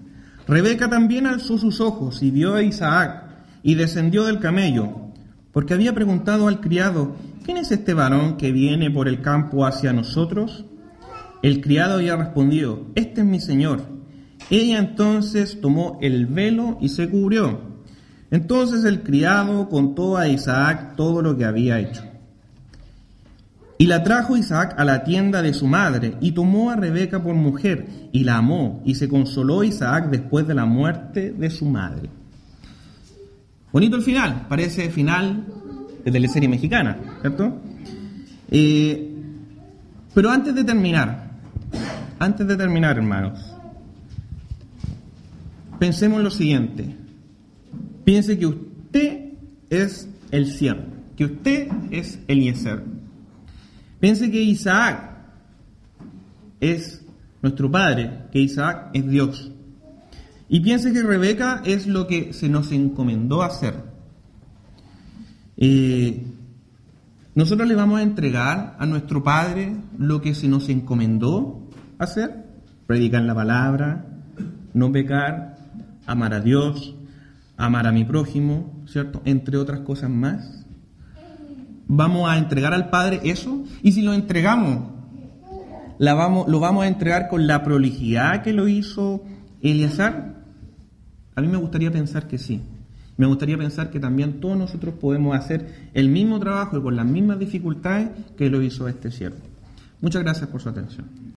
Rebeca 0.47 0.91
también 0.91 1.25
alzó 1.25 1.57
sus 1.57 1.81
ojos 1.81 2.21
y 2.21 2.29
vio 2.29 2.53
a 2.53 2.61
Isaac 2.61 3.30
y 3.63 3.75
descendió 3.75 4.25
del 4.25 4.39
camello, 4.39 5.11
porque 5.51 5.73
había 5.73 5.93
preguntado 5.93 6.47
al 6.47 6.61
criado, 6.61 7.15
¿quién 7.43 7.57
es 7.57 7.71
este 7.71 7.93
varón 7.93 8.37
que 8.37 8.51
viene 8.51 8.89
por 8.89 9.07
el 9.07 9.21
campo 9.21 9.65
hacia 9.65 9.93
nosotros? 9.93 10.65
El 11.41 11.61
criado 11.61 11.95
había 11.95 12.15
respondido, 12.15 12.87
este 12.95 13.21
es 13.21 13.27
mi 13.27 13.39
señor. 13.39 13.83
Ella 14.49 14.79
entonces 14.79 15.59
tomó 15.61 15.97
el 16.01 16.25
velo 16.25 16.77
y 16.81 16.89
se 16.89 17.09
cubrió. 17.09 17.61
Entonces 18.31 18.85
el 18.85 19.03
criado 19.03 19.67
contó 19.69 20.17
a 20.17 20.27
Isaac 20.27 20.95
todo 20.95 21.21
lo 21.21 21.37
que 21.37 21.45
había 21.45 21.79
hecho. 21.79 22.03
Y 23.77 23.87
la 23.87 24.03
trajo 24.03 24.37
Isaac 24.37 24.75
a 24.77 24.85
la 24.85 25.03
tienda 25.03 25.41
de 25.41 25.55
su 25.55 25.65
madre, 25.65 26.15
y 26.21 26.33
tomó 26.33 26.69
a 26.69 26.75
Rebeca 26.75 27.23
por 27.23 27.33
mujer, 27.33 27.87
y 28.11 28.23
la 28.23 28.37
amó, 28.37 28.83
y 28.85 28.93
se 28.93 29.09
consoló 29.09 29.63
Isaac 29.63 30.11
después 30.11 30.47
de 30.47 30.53
la 30.53 30.65
muerte 30.65 31.31
de 31.31 31.49
su 31.49 31.65
madre. 31.65 32.20
Bonito 33.71 33.95
el 33.95 34.01
final, 34.01 34.47
parece 34.49 34.89
final 34.89 35.45
de 36.03 36.11
teleserie 36.11 36.49
mexicana, 36.49 36.97
¿cierto? 37.21 37.61
Eh, 38.49 39.09
pero 40.13 40.29
antes 40.29 40.53
de 40.53 40.63
terminar, 40.63 41.31
antes 42.19 42.45
de 42.47 42.57
terminar, 42.57 42.97
hermanos, 42.97 43.39
pensemos 45.79 46.21
lo 46.21 46.29
siguiente. 46.29 46.95
Piense 48.03 48.37
que 48.37 48.45
usted 48.45 49.31
es 49.69 50.09
el 50.31 50.51
siervo, 50.51 50.83
que 51.15 51.25
usted 51.25 51.67
es 51.91 52.19
Eliezer 52.27 52.83
Piense 54.01 54.31
que 54.31 54.41
Isaac 54.41 55.11
es 56.59 57.05
nuestro 57.43 57.69
padre, 57.69 58.25
que 58.31 58.39
Isaac 58.39 58.89
es 58.93 59.07
Dios. 59.07 59.51
Y 60.53 60.59
piense 60.59 60.91
que 60.91 61.01
Rebeca 61.01 61.61
es 61.63 61.87
lo 61.87 62.07
que 62.07 62.33
se 62.33 62.49
nos 62.49 62.73
encomendó 62.73 63.41
hacer. 63.41 63.73
Eh, 65.55 66.25
nosotros 67.33 67.65
le 67.69 67.75
vamos 67.75 68.01
a 68.01 68.03
entregar 68.03 68.75
a 68.77 68.85
nuestro 68.85 69.23
Padre 69.23 69.73
lo 69.97 70.21
que 70.21 70.35
se 70.35 70.49
nos 70.49 70.67
encomendó 70.67 71.69
hacer, 71.99 72.45
predicar 72.85 73.21
la 73.21 73.33
palabra, 73.33 74.05
no 74.73 74.91
pecar, 74.91 75.57
amar 76.05 76.33
a 76.33 76.41
Dios, 76.41 76.95
amar 77.55 77.87
a 77.87 77.93
mi 77.93 78.03
prójimo, 78.03 78.83
¿cierto? 78.87 79.21
Entre 79.23 79.55
otras 79.55 79.79
cosas 79.79 80.09
más 80.09 80.65
vamos 81.87 82.29
a 82.29 82.37
entregar 82.37 82.73
al 82.73 82.89
Padre 82.89 83.21
eso? 83.23 83.63
Y 83.81 83.93
si 83.93 84.01
lo 84.01 84.13
entregamos, 84.13 84.83
¿lo 85.97 86.59
vamos 86.59 86.83
a 86.83 86.87
entregar 86.87 87.29
con 87.29 87.47
la 87.47 87.63
prolijidad 87.63 88.43
que 88.43 88.51
lo 88.51 88.67
hizo 88.67 89.23
Eleazar? 89.61 90.40
A 91.41 91.43
mí 91.43 91.49
me 91.49 91.57
gustaría 91.57 91.91
pensar 91.91 92.27
que 92.27 92.37
sí. 92.37 92.61
Me 93.17 93.25
gustaría 93.25 93.57
pensar 93.57 93.89
que 93.89 93.99
también 93.99 94.39
todos 94.39 94.55
nosotros 94.55 94.93
podemos 94.93 95.35
hacer 95.35 95.89
el 95.95 96.07
mismo 96.07 96.39
trabajo 96.39 96.77
y 96.77 96.83
con 96.83 96.95
las 96.95 97.05
mismas 97.07 97.39
dificultades 97.39 98.09
que 98.37 98.47
lo 98.47 98.61
hizo 98.61 98.87
este 98.87 99.09
siervo. 99.09 99.37
Muchas 100.01 100.21
gracias 100.21 100.47
por 100.51 100.61
su 100.61 100.69
atención. 100.69 101.21